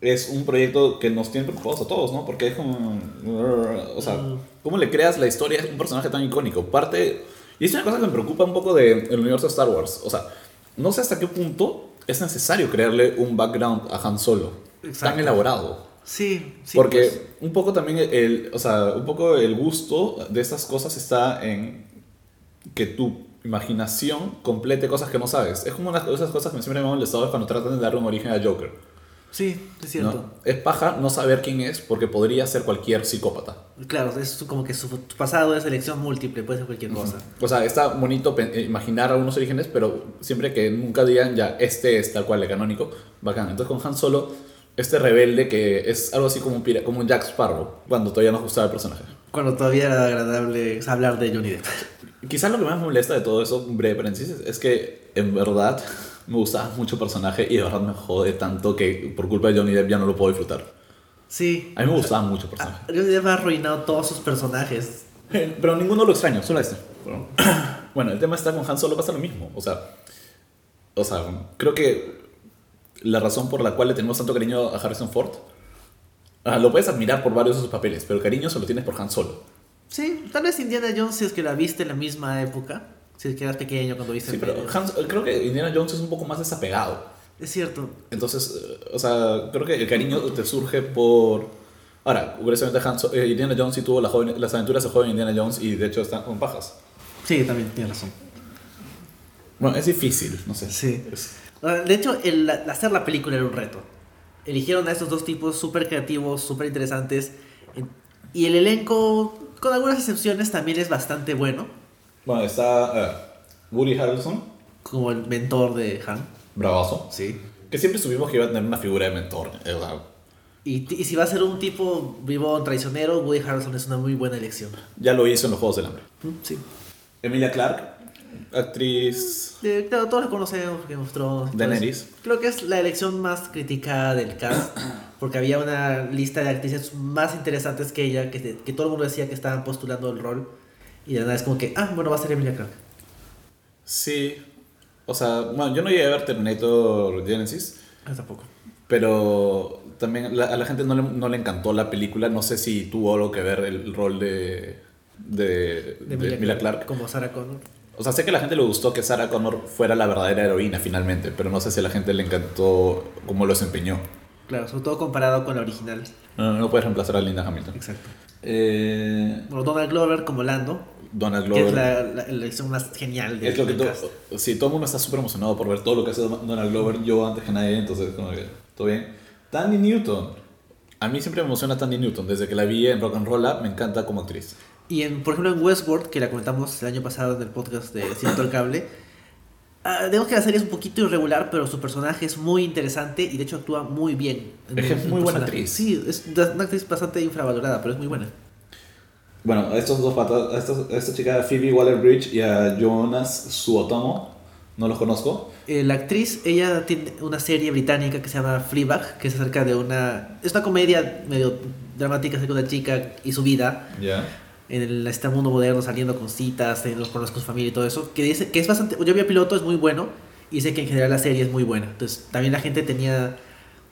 [0.00, 2.24] es un proyecto que nos tiene preocupados a todos, ¿no?
[2.24, 2.98] Porque es como...
[3.96, 4.18] O sea,
[4.62, 6.64] ¿cómo le creas la historia a un personaje tan icónico?
[6.64, 7.24] Parte...
[7.58, 10.00] Y es una cosa que me preocupa un poco del universo de Star Wars.
[10.04, 10.22] O sea,
[10.78, 14.52] no sé hasta qué punto es necesario crearle un background a Han Solo.
[14.82, 15.10] Exacto.
[15.10, 15.86] Tan elaborado.
[16.02, 16.76] Sí, sí.
[16.76, 17.20] Porque pues.
[17.42, 21.86] un poco también el, o sea, un poco el gusto de estas cosas está en
[22.74, 25.66] que tu imaginación complete cosas que no sabes.
[25.66, 27.82] Es como una de esas cosas que siempre me han molestado es cuando tratan de
[27.82, 28.72] darle un origen a Joker.
[29.30, 30.12] Sí, es cierto.
[30.12, 30.30] ¿no?
[30.44, 33.56] Es paja no saber quién es porque podría ser cualquier psicópata.
[33.86, 37.16] Claro, es como que su pasado es elección múltiple, puede ser cualquier cosa.
[37.40, 41.98] O sea, está bonito eh, imaginar algunos orígenes, pero siempre que nunca digan ya este
[41.98, 42.90] es tal cual el canónico,
[43.22, 43.50] bacán.
[43.50, 44.32] Entonces con Han Solo,
[44.76, 48.32] este rebelde que es algo así como un, pira- como un Jack Sparrow, cuando todavía
[48.32, 49.04] nos gustaba el personaje.
[49.30, 51.64] Cuando todavía era agradable hablar de Johnny Depp.
[52.28, 55.34] Quizás lo que más me molesta de todo eso, un breve paréntesis, es que en
[55.34, 55.80] verdad
[56.30, 59.58] me gustaba mucho el personaje y de verdad me jode tanto que por culpa de
[59.58, 60.64] Johnny Depp ya no lo puedo disfrutar.
[61.26, 61.72] Sí.
[61.74, 62.84] A mí me gustaba mucho el personaje.
[62.86, 65.06] Johnny Depp ha arruinado todos sus personajes.
[65.28, 66.76] Pero ninguno lo extraño, solo este.
[67.92, 69.50] Bueno, el tema está con Han Solo pasa lo mismo.
[69.56, 69.80] O sea,
[70.94, 71.24] o sea,
[71.56, 72.20] creo que
[73.02, 75.30] la razón por la cual le tenemos tanto cariño a Harrison Ford,
[76.44, 78.94] ah, lo puedes admirar por varios de sus papeles, pero el cariño solo tienes por
[79.00, 79.42] Han Solo.
[79.88, 82.86] Sí, tal vez Indiana Jones, si es que la viste en la misma época,
[83.20, 84.66] si es que eras pequeño cuando viste Sí, pero video.
[84.72, 87.04] Han- creo que Indiana Jones es un poco más desapegado.
[87.38, 87.90] Es cierto.
[88.10, 91.48] Entonces, eh, o sea, creo que el cariño te surge por...
[92.04, 95.10] Ahora, curiosamente, Han So- eh, Indiana Jones sí tuvo la joven- las aventuras de joven
[95.10, 96.76] Indiana Jones y de hecho están con pajas.
[97.26, 98.10] Sí, también tienes razón.
[99.58, 100.70] Bueno, es difícil, no sé.
[100.70, 101.04] Sí.
[101.12, 103.80] Es- Ah, De hecho, el, hacer la película era un reto.
[104.46, 107.32] Eligieron a estos dos tipos súper creativos, súper interesantes.
[108.32, 111.66] Y el elenco, con algunas excepciones, también es bastante bueno.
[112.30, 113.12] Bueno, está eh,
[113.72, 114.42] Woody Harrelson,
[114.82, 116.24] Como el mentor de Han.
[116.54, 117.08] bravazo.
[117.10, 117.40] Sí.
[117.70, 119.50] Que siempre supimos que iba a tener una figura de mentor.
[119.64, 119.94] eh, o sea,
[120.64, 124.14] Y, y si va a ser un tipo vivo traicionero, Woody Harrelson es una muy
[124.14, 124.70] buena elección.
[124.96, 126.02] ya lo hizo en los Juegos del Hambre.
[126.22, 126.58] Mm, Sí.
[127.22, 127.82] Emilia Clarke,
[128.52, 129.56] actriz...
[129.62, 131.50] Eh, claro, todos lo conocemos, que mostró.
[131.52, 132.08] Daenerys.
[132.22, 134.76] Creo que es la elección más criticada del cast,
[135.18, 139.04] porque había una lista de actrices más interesantes que ella, que, que todo el mundo
[139.04, 140.48] decía que estaban postulando el rol,
[141.10, 142.72] y de nada es como que, ah, bueno, va a ser Emilia Clarke.
[143.84, 144.36] Sí.
[145.06, 148.44] O sea, bueno, yo no llegué a ver Terminator Genesis, Ah, tampoco.
[148.86, 152.28] pero también la- a la gente no le, no le encantó la película.
[152.28, 154.78] No sé si tuvo algo que ver el rol de,
[155.18, 156.86] de, de Emilia Clarke.
[156.86, 157.58] Como Sarah Connor.
[157.96, 160.44] O sea, sé que a la gente le gustó que Sarah Connor fuera la verdadera
[160.44, 163.98] heroína finalmente, pero no sé si a la gente le encantó cómo lo desempeñó.
[164.46, 166.02] Claro, sobre todo comparado con la original.
[166.36, 167.74] No, no puedes reemplazar a Linda Hamilton.
[167.74, 168.08] Exacto.
[168.42, 170.80] Eh, Bueno, Donald Glover como Lando,
[171.12, 171.74] Donald que es Glover.
[171.74, 173.90] la, la elección más genial del Es lo que todo,
[174.36, 177.02] sí, todo el mundo está súper emocionado por ver todo lo que hace Donald Glover.
[177.02, 178.46] Yo antes que nadie, entonces, como que
[178.76, 179.16] todo bien.
[179.50, 180.30] Tandy Newton.
[181.00, 182.26] A mí siempre me emociona Tandy Newton.
[182.26, 184.54] Desde que la vi en Rock and Roll Up, me encanta como actriz.
[184.88, 187.94] Y en, por ejemplo en Westworld, que la comentamos el año pasado en el podcast
[187.94, 188.86] de Ciento el Cable,
[189.84, 193.22] ah, digamos que la serie es un poquito irregular, pero su personaje es muy interesante
[193.22, 194.52] y de hecho actúa muy bien.
[194.68, 195.70] en Es muy buena actriz.
[195.70, 198.28] Sí, es una actriz bastante infravalorada, pero es muy buena.
[199.44, 203.44] Bueno, a estos dos patas, a, estos- a esta chica Phoebe Waller-Bridge y a Jonas
[203.50, 204.34] Suotomo,
[204.76, 205.50] no los conozco.
[205.66, 209.64] Eh, la actriz, ella tiene una serie británica que se llama Fleabag, que es acerca
[209.64, 210.38] de una...
[210.42, 211.54] Es una comedia medio
[211.98, 214.26] dramática acerca de una chica y su vida Ya.
[214.68, 217.86] en el, este mundo moderno, saliendo con citas, teniendo problemas con su familia y todo
[217.86, 218.96] eso, que dice que es bastante...
[219.04, 220.08] Yo vi el piloto, es muy bueno,
[220.50, 221.86] y dice que en general la serie es muy buena.
[221.86, 223.36] Entonces, también la gente tenía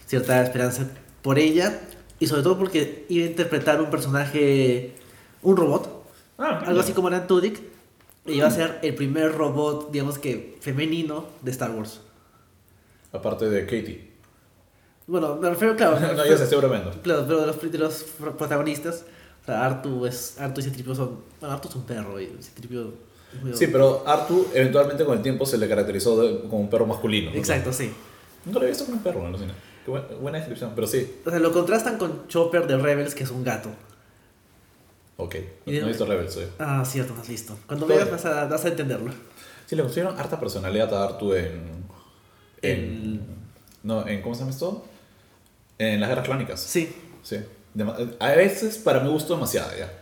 [0.07, 0.87] cierta esperanza
[1.23, 1.81] por ella,
[2.21, 4.95] y sobre todo porque iba a interpretar un personaje,
[5.43, 5.97] un robot,
[6.39, 7.61] Ah, algo así como Alan Tudyk,
[8.27, 12.01] y iba a ser el primer robot, digamos que femenino de Star Wars.
[13.13, 14.09] Aparte de Katie.
[15.07, 15.99] Bueno, me refiero, claro.
[16.17, 16.91] no, yo sé, estoy bromeando.
[17.03, 19.05] Claro, pero de los, de los pro- protagonistas,
[19.43, 21.21] o sea, Artu, es, Artu y Citripio son.
[21.41, 22.93] Bueno, Artu es un perro y Citripio.
[23.43, 26.87] medio- Sí, pero Artu eventualmente con el tiempo se le caracterizó de- como un perro
[26.87, 27.31] masculino.
[27.33, 27.91] Exacto, sí.
[28.45, 29.53] Nunca lo he visto como un perro en la cine.
[29.85, 31.15] Qué buena, buena descripción, pero sí.
[31.25, 33.71] O sea, lo contrastan con Chopper de Rebels, que es un gato.
[35.21, 35.35] Ok,
[35.67, 36.33] no he visto Rebels.
[36.35, 36.41] sí.
[36.61, 37.59] Ah, cierto, no has visto.
[37.67, 39.13] Cuando veas vas a, vas a entenderlo.
[39.67, 41.61] Sí, le pusieron harta personalidad a Artu en.
[42.63, 42.79] En.
[42.79, 43.21] El-
[43.83, 44.23] No, en.
[44.23, 44.87] ¿Cómo se llama esto?
[45.79, 46.61] En las guerras clónicas.
[46.61, 46.93] Sí.
[47.23, 47.37] Sí.
[48.21, 49.93] A veces para mi gusto demasiado ya.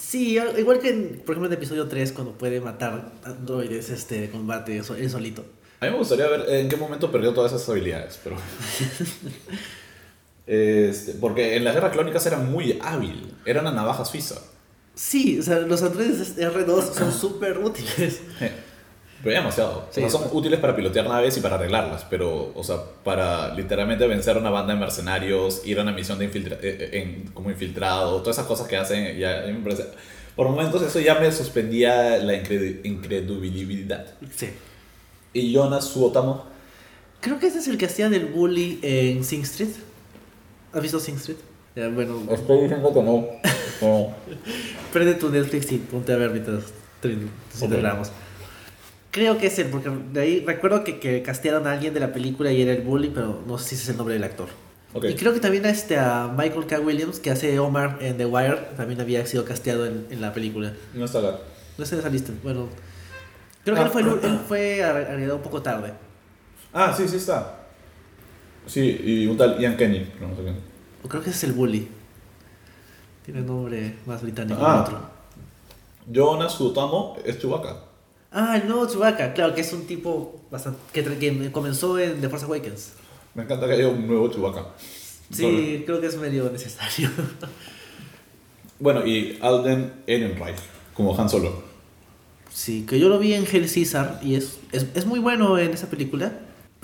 [0.00, 4.20] Sí, al- igual que en, por ejemplo en episodio 3 cuando puede matar androides este
[4.22, 5.44] de combate él solito.
[5.80, 8.36] A mí me gustaría ver en qué momento perdió todas esas habilidades, pero.
[10.46, 13.34] Este, porque en las guerras clónicas era muy hábil.
[13.46, 14.36] Era una navaja suiza.
[14.94, 18.20] Sí, o sea, los androides R2 son súper útiles.
[19.22, 19.88] Pero demasiado.
[19.90, 23.54] Sí, o sea, son útiles para pilotear naves y para arreglarlas, pero, o sea, para
[23.54, 26.98] literalmente vencer a una banda de mercenarios, ir a una misión de infiltra eh, eh,
[27.00, 29.86] en- como infiltrado, todas esas cosas que hacen, ya me parece-
[30.36, 34.06] Por momentos eso ya me suspendía la incredibilidad.
[34.36, 34.48] Sí.
[35.32, 36.44] Y Jonas Suotamo,
[37.20, 39.70] Creo que ese es el que hacía del bully en Sing Street.
[40.74, 41.38] ¿Has visto Sing Street?
[41.76, 43.26] Ya, bueno, estoy diciendo que no.
[43.80, 44.14] no.
[44.92, 46.64] prende tu Netflix y ponte a ver mientras
[47.52, 48.10] celebramos.
[49.10, 52.12] Creo que es él, porque de ahí recuerdo que, que castearon a alguien de la
[52.12, 54.48] película y era el bully, pero no sé si es el nombre del actor.
[54.92, 55.04] Ok.
[55.06, 56.80] Y creo que también a, este, a Michael K.
[56.80, 60.72] Williams, que hace Omar en The Wire, también había sido casteado en, en la película.
[60.94, 61.38] No está acá.
[61.78, 62.32] No sé en esa lista.
[62.42, 62.68] Bueno,
[63.64, 65.92] creo que él fue, él fue agregado un poco tarde.
[66.72, 67.63] Ah, sí, sí está.
[68.66, 70.06] Sí, y un tal Ian Kenny.
[70.14, 70.56] pero no sé quién.
[71.02, 71.86] O creo que ese es el bully.
[73.24, 74.82] Tiene nombre más británico que Ah.
[74.82, 75.00] otro.
[76.12, 77.76] Jonas Suotamo es Chewbacca.
[78.30, 82.28] Ah, el nuevo Chewbacca, claro, que es un tipo bastante, que, que comenzó en The
[82.28, 82.92] Force Awakens.
[83.34, 84.66] Me encanta que haya un nuevo Chewbacca.
[85.30, 87.10] Sí, creo que es medio necesario.
[88.80, 90.56] Bueno, y Alden Ehrenreich,
[90.94, 91.62] como Han Solo.
[92.52, 95.70] Sí, que yo lo vi en Hell Caesar y es, es, es muy bueno en
[95.72, 96.32] esa película,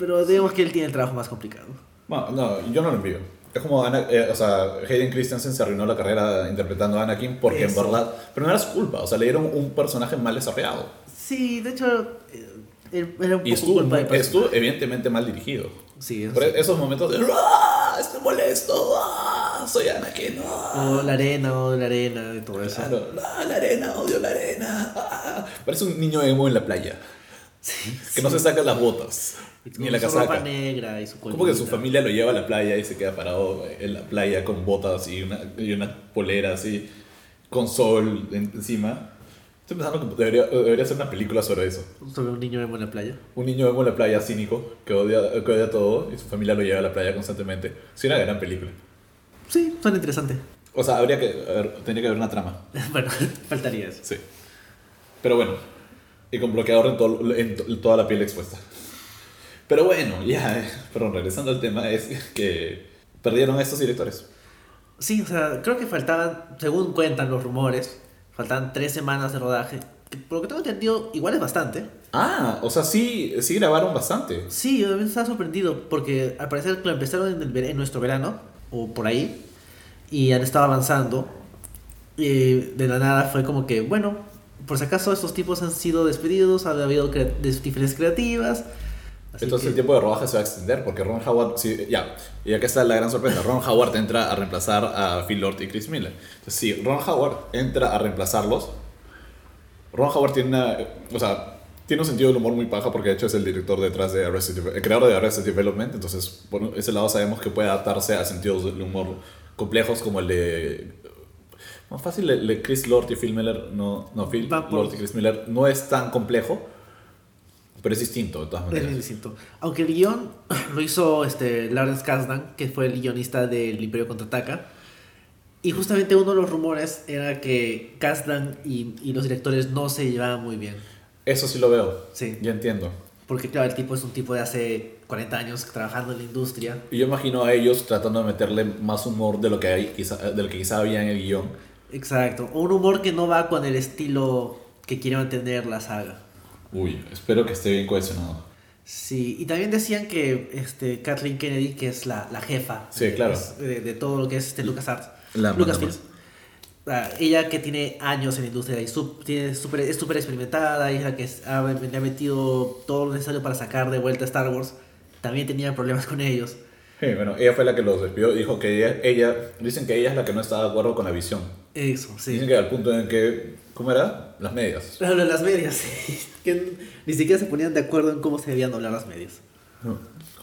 [0.01, 1.67] pero digamos que él tiene el trabajo más complicado.
[2.09, 3.19] Bueno, no, yo no lo envío.
[3.53, 7.37] Es como, Ana- eh, o sea, Hayden Christensen se arruinó la carrera interpretando a Anakin
[7.39, 7.79] porque Eso.
[7.81, 10.87] en verdad, pero no era su culpa, o sea, le dieron un personaje mal desarrollado.
[11.15, 12.17] Sí, de hecho,
[12.91, 15.69] eh, era un Y poco estuvo, culpa de estuvo evidentemente mal dirigido.
[15.99, 16.51] Sí, eso Por sí.
[16.55, 17.97] esos momentos de, ¡ah!
[17.99, 19.65] Estoy molesto, ¡ah!
[19.71, 20.89] Soy Anakin, ¡ah!
[20.99, 22.77] O la arena, o la arena, y todo eso.
[22.77, 23.43] Claro, ¡ah!
[23.47, 24.93] la arena, odio la arena.
[24.95, 25.45] ¡ah!
[25.65, 26.97] Parece un niño emo en la playa,
[27.59, 30.43] Sí, que no se saca las botas, Y ni la su ropa casaca.
[30.43, 31.75] negra y su Como que su colita.
[31.77, 35.07] familia lo lleva a la playa y se queda parado en la playa con botas
[35.07, 36.89] y una, y una polera así,
[37.49, 39.09] con sol en- encima.
[39.61, 41.85] Estoy pensando que debería, debería ser una película sobre eso.
[42.13, 43.17] Sobre un niño emo en la playa.
[43.35, 46.55] Un niño emo en la playa cínico que odia, que odia todo y su familia
[46.55, 47.71] lo lleva a la playa constantemente.
[47.93, 48.71] Sería una gran película.
[49.47, 50.35] Sí, suena interesante.
[50.73, 52.61] O sea, habría que haber- tendría que haber una trama.
[52.91, 53.09] bueno,
[53.47, 53.99] faltaría eso.
[54.01, 54.15] Sí.
[55.21, 55.53] Pero bueno.
[56.31, 58.57] Y con bloqueador en, todo- en to- toda la piel expuesta.
[59.71, 60.69] Pero bueno, ya.
[60.93, 62.87] Perdón, regresando al tema, es que
[63.21, 64.25] perdieron a estos directores.
[64.99, 67.97] Sí, o sea, creo que faltaban, según cuentan los rumores,
[68.33, 69.79] faltaban tres semanas de rodaje.
[70.09, 71.85] que por lo que tengo entendido, igual es bastante.
[72.11, 74.43] Ah, o sea, sí, sí grabaron bastante.
[74.49, 78.41] Sí, yo también estaba sorprendido porque al parecer lo empezaron en, el en nuestro verano,
[78.71, 79.41] o por ahí,
[80.09, 81.29] y han estado avanzando.
[82.17, 84.17] Y de la nada fue como que, bueno,
[84.67, 88.65] por si acaso estos tipos han sido despedidos, ha habido de diferencias creativas.
[89.33, 91.87] Así Entonces que- el tiempo de rodaje se va a extender porque Ron Howard, sí,
[91.89, 92.15] ya,
[92.45, 95.67] y acá está la gran sorpresa, Ron Howard entra a reemplazar a Phil Lord y
[95.67, 96.13] Chris Miller.
[96.39, 98.69] Entonces si Ron Howard entra a reemplazarlos,
[99.93, 100.77] Ron Howard tiene una,
[101.13, 103.79] o sea, tiene un sentido del humor muy paja porque de hecho es el director
[103.79, 107.67] detrás de Arrested, el creador de Arrested Development, entonces por ese lado sabemos que puede
[107.69, 109.15] adaptarse a sentidos del humor
[109.57, 110.93] complejos como el de
[111.89, 113.67] más fácil el de Chris Lord y Phil Miller.
[113.73, 116.61] No no Phil Lord y Chris Miller no es tan complejo
[117.81, 119.35] pero es distinto de todas Es maneras bien distinto.
[119.59, 120.31] Aunque el guion
[120.75, 124.67] lo hizo este, Lawrence Kasdan, que fue el guionista del Imperio Contraataca.
[125.63, 130.11] Y justamente uno de los rumores era que Kasdan y, y los directores no se
[130.11, 130.75] llevaban muy bien.
[131.25, 132.07] Eso sí lo veo.
[132.13, 132.37] Sí.
[132.41, 132.91] Ya entiendo.
[133.27, 136.83] Porque claro, el tipo es un tipo de hace 40 años trabajando en la industria.
[136.91, 140.17] Y yo imagino a ellos tratando de meterle más humor de lo que hay, quizá,
[140.17, 141.45] de lo que quizá había en el guion.
[141.91, 142.49] Exacto.
[142.53, 146.19] O un humor que no va con el estilo que quiere mantener la saga.
[146.73, 148.45] Uy, espero que esté bien cohesionado.
[148.83, 153.13] Sí, y también decían que este, Kathleen Kennedy, que es la, la jefa Sí, de,
[153.15, 153.39] claro.
[153.59, 155.91] de, de todo lo que es este LucasArts, Lucasfilm,
[156.87, 160.91] ah, ella que tiene años en la industria y sup- tiene súper- es súper experimentada,
[160.91, 164.23] y es la que ha, le ha metido todo lo necesario para sacar de vuelta
[164.23, 164.73] a Star Wars,
[165.21, 166.55] también tenía problemas con ellos.
[166.99, 168.31] Sí, bueno, ella fue la que los despidió.
[168.33, 171.05] Dijo que ella, ella, dicen que ella es la que no está de acuerdo con
[171.05, 171.41] la visión.
[171.73, 172.33] Eso, sí.
[172.33, 174.35] Dicen que al punto en que, ¿cómo era?
[174.39, 174.95] Las medias.
[174.97, 176.19] Claro, las medias, sí.
[176.43, 179.39] que ni siquiera se ponían de acuerdo en cómo se debían doblar las medias.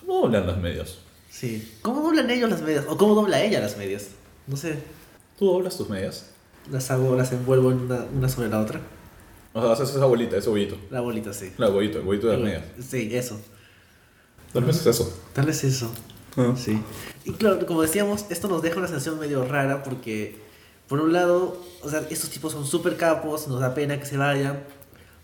[0.01, 0.99] ¿Cómo hablan las medias?
[1.31, 1.77] Sí.
[1.83, 2.85] ¿Cómo doblan ellos las medias?
[2.89, 4.09] ¿O cómo dobla ella las medias?
[4.47, 4.79] No sé.
[5.39, 6.31] ¿Tú doblas tus medias?
[6.71, 8.81] Las hago, las envuelvo en una, una sobre la otra.
[9.53, 10.77] O sea, haces esa bolita, ese bollito.
[10.91, 11.53] La bolita, sí.
[11.57, 12.65] La bollito, el bollito de las medias.
[12.87, 13.41] Sí, eso.
[14.53, 15.21] Tal vez es eso.
[15.33, 15.93] Tal vez eso.
[16.37, 16.55] Ah.
[16.57, 16.81] Sí.
[17.25, 20.39] Y claro, como decíamos, esto nos deja una sensación medio rara porque,
[20.89, 24.17] por un lado, o sea, estos tipos son súper capos, nos da pena que se
[24.17, 24.61] vayan.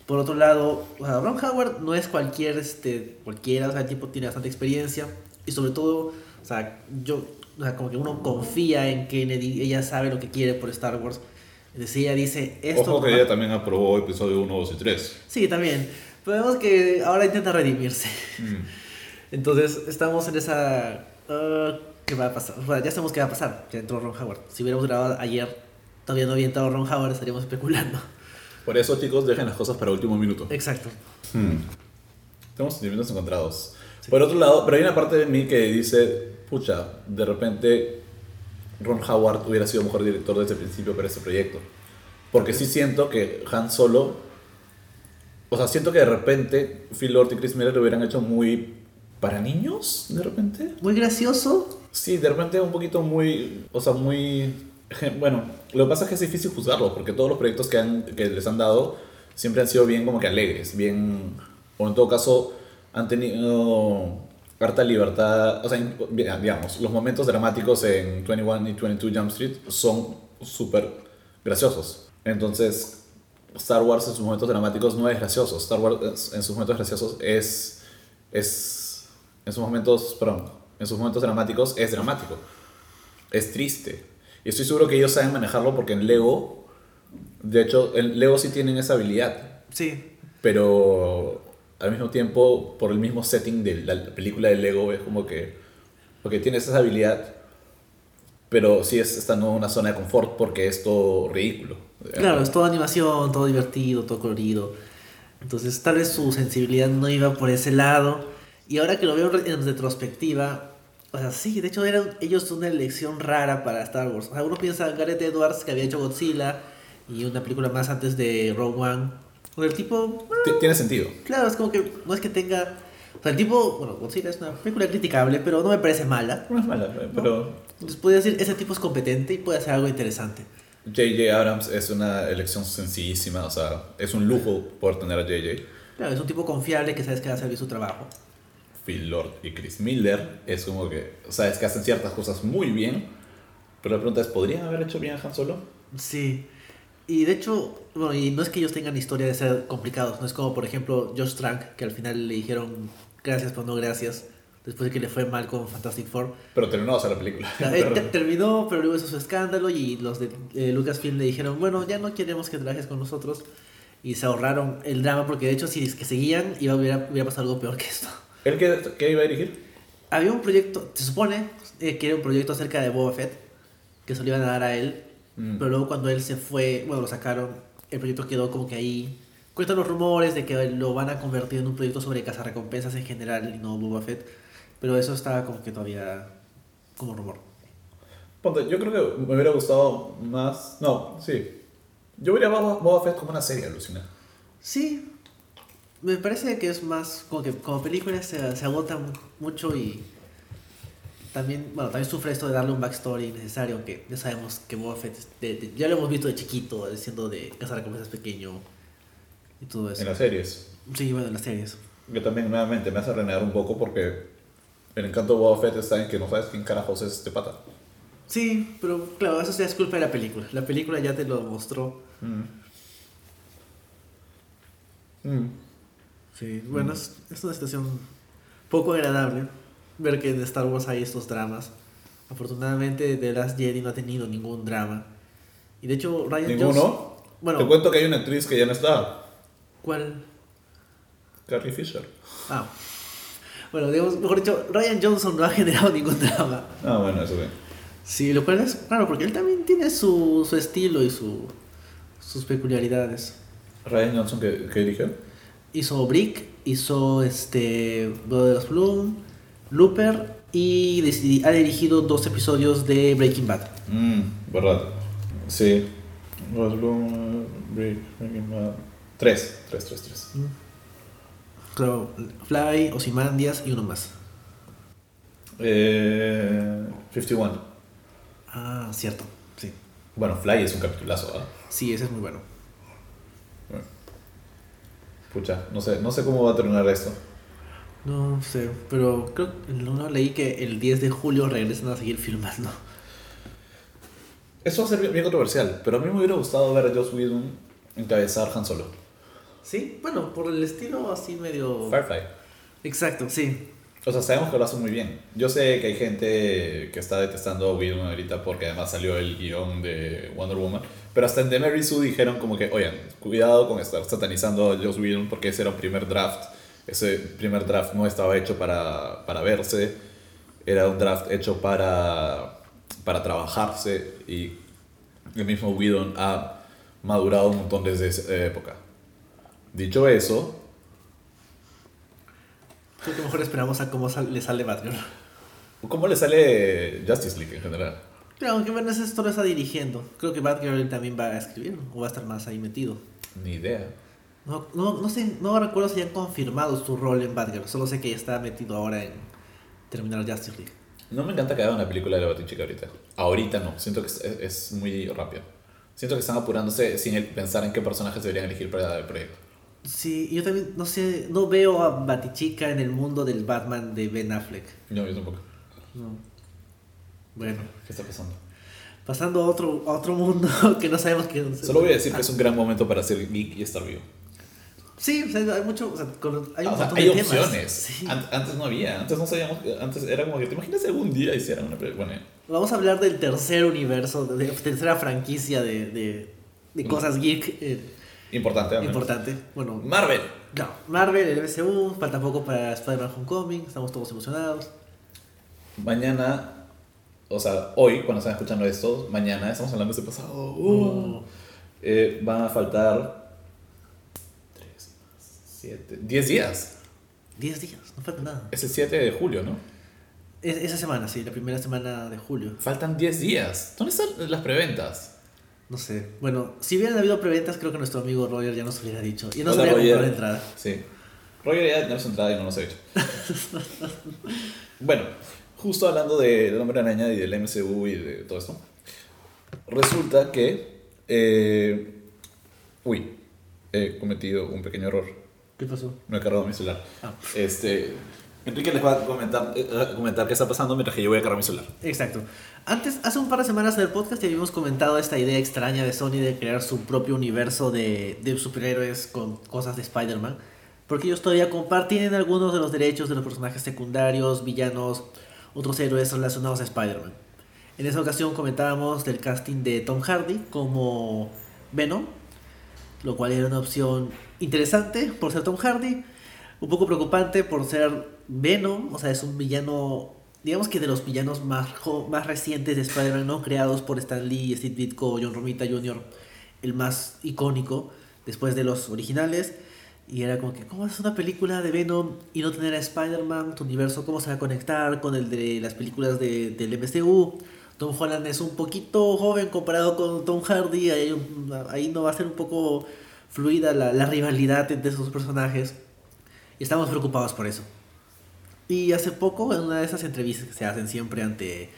[0.06, 3.86] Por otro lado, o sea, Ron Howard no es cualquier, este, cualquiera, o sea, el
[3.86, 5.06] tipo tiene bastante experiencia.
[5.46, 7.24] Y sobre todo, o sea, yo,
[7.58, 10.96] o sea, como que uno confía en Kennedy, ella sabe lo que quiere por Star
[10.96, 11.20] Wars.
[11.72, 12.96] Es decir, ella dice, esto...
[12.96, 15.20] Ojo que ella también aprobó episodio 1, 2 y 3.
[15.26, 15.88] Sí, también.
[16.24, 18.08] Pero vemos que ahora intenta redimirse.
[19.32, 21.06] Entonces, estamos en esa...
[21.28, 22.56] ah, ¿Qué va a pasar?
[22.58, 23.66] O sea, ya sabemos qué va a pasar.
[23.72, 24.40] Ya entró Ron Howard.
[24.48, 25.56] Si hubiéramos grabado ayer,
[26.04, 27.98] todavía no había entrado Ron Howard, estaríamos especulando.
[28.64, 30.46] Por eso, chicos, dejen las cosas para último minuto.
[30.50, 30.88] Exacto.
[31.32, 31.58] Hmm.
[32.56, 33.74] Tenemos sentimientos encontrados.
[34.08, 38.02] Por otro lado, pero hay una parte de mí que dice, pucha, de repente
[38.80, 41.58] Ron Howard hubiera sido mejor director desde el principio para este proyecto.
[42.30, 44.16] Porque sí siento que Han Solo,
[45.48, 48.74] o sea, siento que de repente Phil Lord y Chris Miller lo hubieran hecho muy
[49.20, 50.74] para niños, de repente.
[50.82, 51.80] Muy gracioso.
[51.94, 54.52] Sí, de repente un poquito muy, o sea, muy...
[55.20, 58.02] Bueno, lo que pasa es que es difícil juzgarlo, porque todos los proyectos que, han,
[58.02, 58.96] que les han dado
[59.36, 61.36] siempre han sido bien como que alegres, bien...
[61.78, 62.52] O en todo caso,
[62.92, 64.18] han tenido
[64.58, 65.78] harta libertad, o sea,
[66.10, 70.90] digamos, los momentos dramáticos en 21 y 22 Jump Street son súper
[71.44, 72.08] graciosos.
[72.24, 73.04] Entonces,
[73.54, 75.58] Star Wars en sus momentos dramáticos no es gracioso.
[75.58, 77.82] Star Wars en sus momentos graciosos es...
[78.32, 79.08] es
[79.46, 82.38] en sus momentos, perdón, en sus momentos dramáticos es dramático.
[83.30, 84.04] Es triste.
[84.44, 86.66] Y estoy seguro que ellos saben manejarlo porque en Lego,
[87.42, 89.62] de hecho, en Lego sí tienen esa habilidad.
[89.70, 90.16] Sí.
[90.42, 91.42] Pero
[91.78, 95.56] al mismo tiempo, por el mismo setting de la película de Lego, es como que,
[96.22, 97.34] porque tienes esa habilidad,
[98.50, 101.76] pero sí es estando en una zona de confort porque es todo ridículo.
[102.12, 104.74] Claro, es toda animación, todo divertido, todo colorido.
[105.40, 108.26] Entonces, tal vez su sensibilidad no iba por ese lado.
[108.68, 110.73] Y ahora que lo veo en retrospectiva,
[111.14, 114.28] o sea, sí, de hecho eran ellos una elección rara para Star Wars.
[114.30, 116.60] O sea, uno piensa en Gareth Edwards que había hecho Godzilla
[117.08, 119.10] y una película más antes de Rogue One.
[119.56, 121.08] O sea, el tipo, T- Tiene sentido.
[121.24, 122.74] claro, es como que no es que tenga.
[123.18, 126.46] O sea, el tipo, bueno, Godzilla es una película criticable, pero no me parece mala.
[126.50, 129.86] No es mala, pero Entonces, puede decir, ese tipo es competente y puede hacer algo
[129.88, 130.42] interesante.
[130.86, 131.34] J.J.
[131.34, 135.62] Abrams es una elección sencillísima, o sea, es un lujo poder tener a J.J.
[135.96, 138.06] Claro, es un tipo confiable que sabes que va a bien su trabajo.
[138.84, 143.06] Phil Lord y Chris Miller es como que, sabes que hacen ciertas cosas muy bien,
[143.82, 145.56] pero la pregunta es, ¿podrían haber hecho bien a Han Solo?
[145.96, 146.46] Sí.
[147.06, 150.26] Y de hecho, bueno, y no es que ellos tengan historia de ser complicados, no
[150.26, 152.88] es como por ejemplo Josh Trank, que al final le dijeron
[153.22, 154.26] gracias pero no gracias,
[154.64, 156.34] después de que le fue mal con Fantastic Four.
[156.54, 157.52] Pero terminó la película.
[157.54, 161.18] O sea, él te- terminó, pero luego hizo su escándalo y los de eh, Lucasfilm
[161.18, 163.44] le dijeron, bueno, ya no queremos que trabajes con nosotros.
[164.02, 167.24] Y se ahorraron el drama porque de hecho si es que seguían iba, hubiera, hubiera
[167.26, 168.08] pasado algo peor que esto.
[168.44, 169.64] ¿Él qué, qué iba a dirigir?
[170.10, 173.32] Había un proyecto, se supone eh, que era un proyecto acerca de Boba Fett,
[174.06, 175.04] que se lo iban a dar a él,
[175.36, 175.58] Mm.
[175.58, 177.50] pero luego cuando él se fue, bueno, lo sacaron,
[177.90, 179.20] el proyecto quedó como que ahí.
[179.52, 183.04] Cuentan los rumores de que lo van a convertir en un proyecto sobre cazarrecompensas en
[183.04, 184.26] general y no Boba Fett,
[184.80, 186.28] pero eso estaba como que todavía
[186.96, 187.38] como rumor.
[188.42, 190.78] Ponte, yo creo que me hubiera gustado más...
[190.80, 191.62] No, sí.
[192.18, 194.06] Yo vería Boba, Fett como una serie, alucina.
[194.60, 195.12] Sí,
[196.04, 200.02] me parece que es más como que como película se, se agota mu- mucho y
[201.32, 204.94] también, bueno, también sufre esto de darle un backstory necesario, aunque ya sabemos que Boba
[204.96, 208.60] Fett, es de- de- ya lo hemos visto de chiquito, siendo de cazar recompensas pequeño
[209.60, 210.02] y todo eso.
[210.02, 210.68] En las series.
[210.94, 211.76] Sí, bueno, en las series.
[212.12, 214.26] Que también, nuevamente, me hace renegar un poco porque
[214.94, 217.58] el encanto de Boba Fett está en que no sabes quién carajos es este pata.
[218.28, 220.46] Sí, pero claro, eso ya es culpa de la película.
[220.52, 222.00] La película ya te lo mostró.
[222.20, 222.42] Mm.
[226.38, 227.86] Sí, bueno, es, es una situación
[228.68, 229.46] poco agradable
[229.98, 231.70] ver que en Star Wars hay estos dramas.
[232.28, 235.04] Afortunadamente, The Last Jedi no ha tenido ningún drama.
[235.80, 236.72] Y de hecho, Ryan ¿Ninguno?
[236.72, 236.96] Johnson.
[237.40, 239.20] Bueno, Te cuento que hay una actriz que ya no está.
[239.82, 240.24] ¿cuál?
[241.46, 242.02] Carrie Fisher.
[242.48, 242.66] Ah.
[243.70, 246.64] Bueno, digamos, mejor dicho, Ryan Johnson no ha generado ningún drama.
[246.82, 247.50] Ah, bueno, eso bien.
[248.02, 251.46] Sí, lo cual es raro porque él también tiene su, su estilo y su,
[252.20, 253.36] sus peculiaridades.
[253.84, 255.10] Ryan Johnson, ¿qué, qué dirigió?
[255.74, 259.16] Hizo Brick, hizo este Brothers Bloom,
[259.70, 261.02] Looper y
[261.44, 263.68] ha dirigido dos episodios de Breaking Bad.
[263.88, 264.22] Mmm,
[264.52, 264.82] verdad.
[265.48, 265.88] Sí.
[266.54, 267.44] Ross Bloom,
[267.74, 268.74] Brick, Breaking Bad.
[269.16, 270.30] Tres, tres, tres, tres.
[271.74, 272.12] Creo,
[272.46, 274.10] Fly, Ozymandias y uno más.
[275.58, 277.60] Eh, 51.
[278.48, 279.24] Ah, cierto,
[279.56, 279.72] sí.
[280.14, 281.44] Bueno, Fly es un capitulazo, ¿ah?
[281.68, 282.20] Sí, ese es muy.
[282.20, 282.53] Bueno.
[285.34, 287.10] Pucha, no sé, no sé cómo va a terminar esto.
[288.04, 291.96] No sé, pero creo que en uno leí que el 10 de julio regresan a
[291.96, 292.70] seguir filmando.
[294.62, 296.94] Eso va a ser bien, bien controversial, pero a mí me hubiera gustado ver a
[296.94, 297.50] Joss Whedon
[297.96, 298.86] encabezar Han Solo.
[299.62, 301.90] Sí, bueno, por el estilo así medio...
[301.90, 302.18] Firefly.
[302.84, 303.70] Exacto, sí.
[304.06, 305.18] O sea, sabemos que lo hace muy bien.
[305.34, 309.38] Yo sé que hay gente que está detestando a Whedon ahorita porque además salió el
[309.38, 310.82] guion de Wonder Woman.
[311.14, 314.76] Pero hasta en The Mary Sue dijeron como que, oigan, cuidado con estar satanizando a
[314.76, 316.50] Joss Whedon porque ese era un primer draft.
[316.86, 319.96] Ese primer draft no estaba hecho para, para verse.
[320.66, 322.58] Era un draft hecho para,
[323.04, 324.16] para trabajarse.
[324.28, 324.58] Y
[325.34, 326.60] el mismo Whedon ha
[327.02, 328.76] madurado un montón desde esa época.
[329.72, 330.63] Dicho eso,
[333.04, 334.96] Creo que mejor esperamos a cómo sal- le sale Batgirl.
[335.88, 338.00] ¿cómo le sale Justice League en general?
[338.38, 340.02] Pero aunque bueno, esto lo está dirigiendo.
[340.18, 342.96] Creo que Batgirl también va a escribir o va a estar más ahí metido.
[343.44, 343.86] Ni idea.
[344.46, 347.66] No, no, no sé, no recuerdo si han confirmado su rol en Batgirl.
[347.68, 349.12] Solo sé que está metido ahora en
[349.90, 350.72] terminar Justice League.
[351.10, 352.86] No me encanta que hagan una película de la Batichica ahorita.
[353.16, 355.42] Ahorita no, siento que es, es muy rápido.
[355.94, 359.36] Siento que están apurándose sin pensar en qué personajes deberían elegir para el proyecto.
[359.84, 364.08] Sí, yo también, no sé, no veo a Batichica en el mundo del Batman de
[364.08, 364.64] Ben Affleck.
[364.90, 365.38] No, yo tampoco.
[365.94, 366.16] No.
[367.34, 368.32] Bueno, ¿Qué está pasando?
[369.04, 370.48] pasando a otro, a otro mundo
[370.80, 373.30] que no sabemos qué Solo voy a decir que es un gran momento para ser
[373.30, 374.00] geek y estar vivo.
[374.96, 377.04] Sí, o sea, hay mucho, o sea, con- hay un Ah, o sea, montón hay
[377.04, 377.26] de temas.
[377.32, 377.72] opciones.
[377.72, 378.06] Sí.
[378.08, 381.34] An- Antes no había, antes no sabíamos, antes era como que te imaginas algún día
[381.34, 381.76] hicieran una.
[381.76, 382.12] Bueno,
[382.48, 386.34] Vamos a hablar del tercer universo, de, de tercera franquicia de, de,
[386.72, 387.80] de cosas geek eh,
[388.36, 388.74] importante.
[388.78, 388.94] menos.
[388.94, 389.36] importante.
[389.54, 390.20] Bueno, Marvel.
[390.56, 394.68] no, Marvel, el MCU, falta poco para Spider-Man Homecoming, estamos todos emocionados.
[395.76, 396.52] Mañana,
[397.28, 400.52] o sea, hoy, cuando están escuchando esto, mañana, estamos hablando de ese pasado.
[400.54, 401.22] uh,
[401.82, 403.32] eh, van a faltar
[404.54, 404.90] 3,
[405.60, 406.76] 7, 10 días.
[407.38, 408.48] 10 días, no falta nada.
[408.52, 409.56] Es el 7 de julio, ¿no?
[410.40, 412.52] Es- esa semana, sí, la primera semana de julio.
[412.60, 413.74] Faltan 10 días.
[413.76, 415.13] ¿Dónde están las preventas?
[415.68, 416.06] No sé.
[416.20, 419.30] Bueno, si hubieran habido preventas, creo que nuestro amigo Roger ya nos hubiera dicho.
[419.34, 420.00] Y nos Hola, comprado Roger.
[420.00, 420.42] la entrada.
[420.56, 420.80] Sí.
[421.44, 422.76] Roger ya tiene su entrada y no nos ha hecho.
[424.80, 425.02] bueno,
[425.56, 428.58] justo hablando del Hombre Araña y del MCU y de todo esto,
[429.68, 430.74] resulta que.
[431.08, 431.92] eh,
[432.84, 433.10] uy,
[433.72, 435.04] he cometido un pequeño error.
[435.58, 435.94] ¿Qué pasó?
[436.08, 436.82] No he cargado mi celular.
[437.02, 437.14] Ah.
[437.34, 437.92] Este.
[438.46, 441.18] Enrique les va a comentar, eh, a comentar qué está pasando mientras que yo voy
[441.18, 441.66] a cargar mi celular.
[441.82, 442.20] Exacto.
[442.66, 445.92] Antes, hace un par de semanas en el podcast habíamos comentado esta idea extraña de
[445.92, 450.36] Sony de crear su propio universo de, de superhéroes con cosas de Spider-Man.
[450.86, 455.04] Porque ellos todavía comparten algunos de los derechos de los personajes secundarios, villanos,
[455.54, 457.14] otros héroes relacionados a Spider-Man.
[457.78, 461.30] En esa ocasión comentábamos del casting de Tom Hardy como
[461.72, 462.04] Venom,
[463.02, 466.04] lo cual era una opción interesante por ser Tom Hardy,
[466.60, 470.12] un poco preocupante por ser Venom, o sea, es un villano,
[470.42, 471.68] digamos que de los villanos más,
[472.08, 476.02] más recientes de Spider-Man, no creados por Stan Lee, Steve Ditko, John Romita Jr.,
[476.62, 477.90] el más icónico
[478.26, 479.54] después de los originales.
[480.06, 483.54] Y era como que, ¿cómo haces una película de Venom y no tener a Spider-Man?
[483.54, 487.38] Tu universo, ¿cómo se va a conectar con el de las películas de, del MCU?
[487.78, 490.90] Tom Holland es un poquito joven comparado con Tom Hardy.
[490.90, 492.86] Ahí, no va a ser un poco
[493.30, 495.74] fluida la rivalidad entre esos personajes.
[496.58, 497.62] Y estamos preocupados por eso.
[498.68, 501.70] Y hace poco, en una de esas entrevistas que se hacen siempre ante,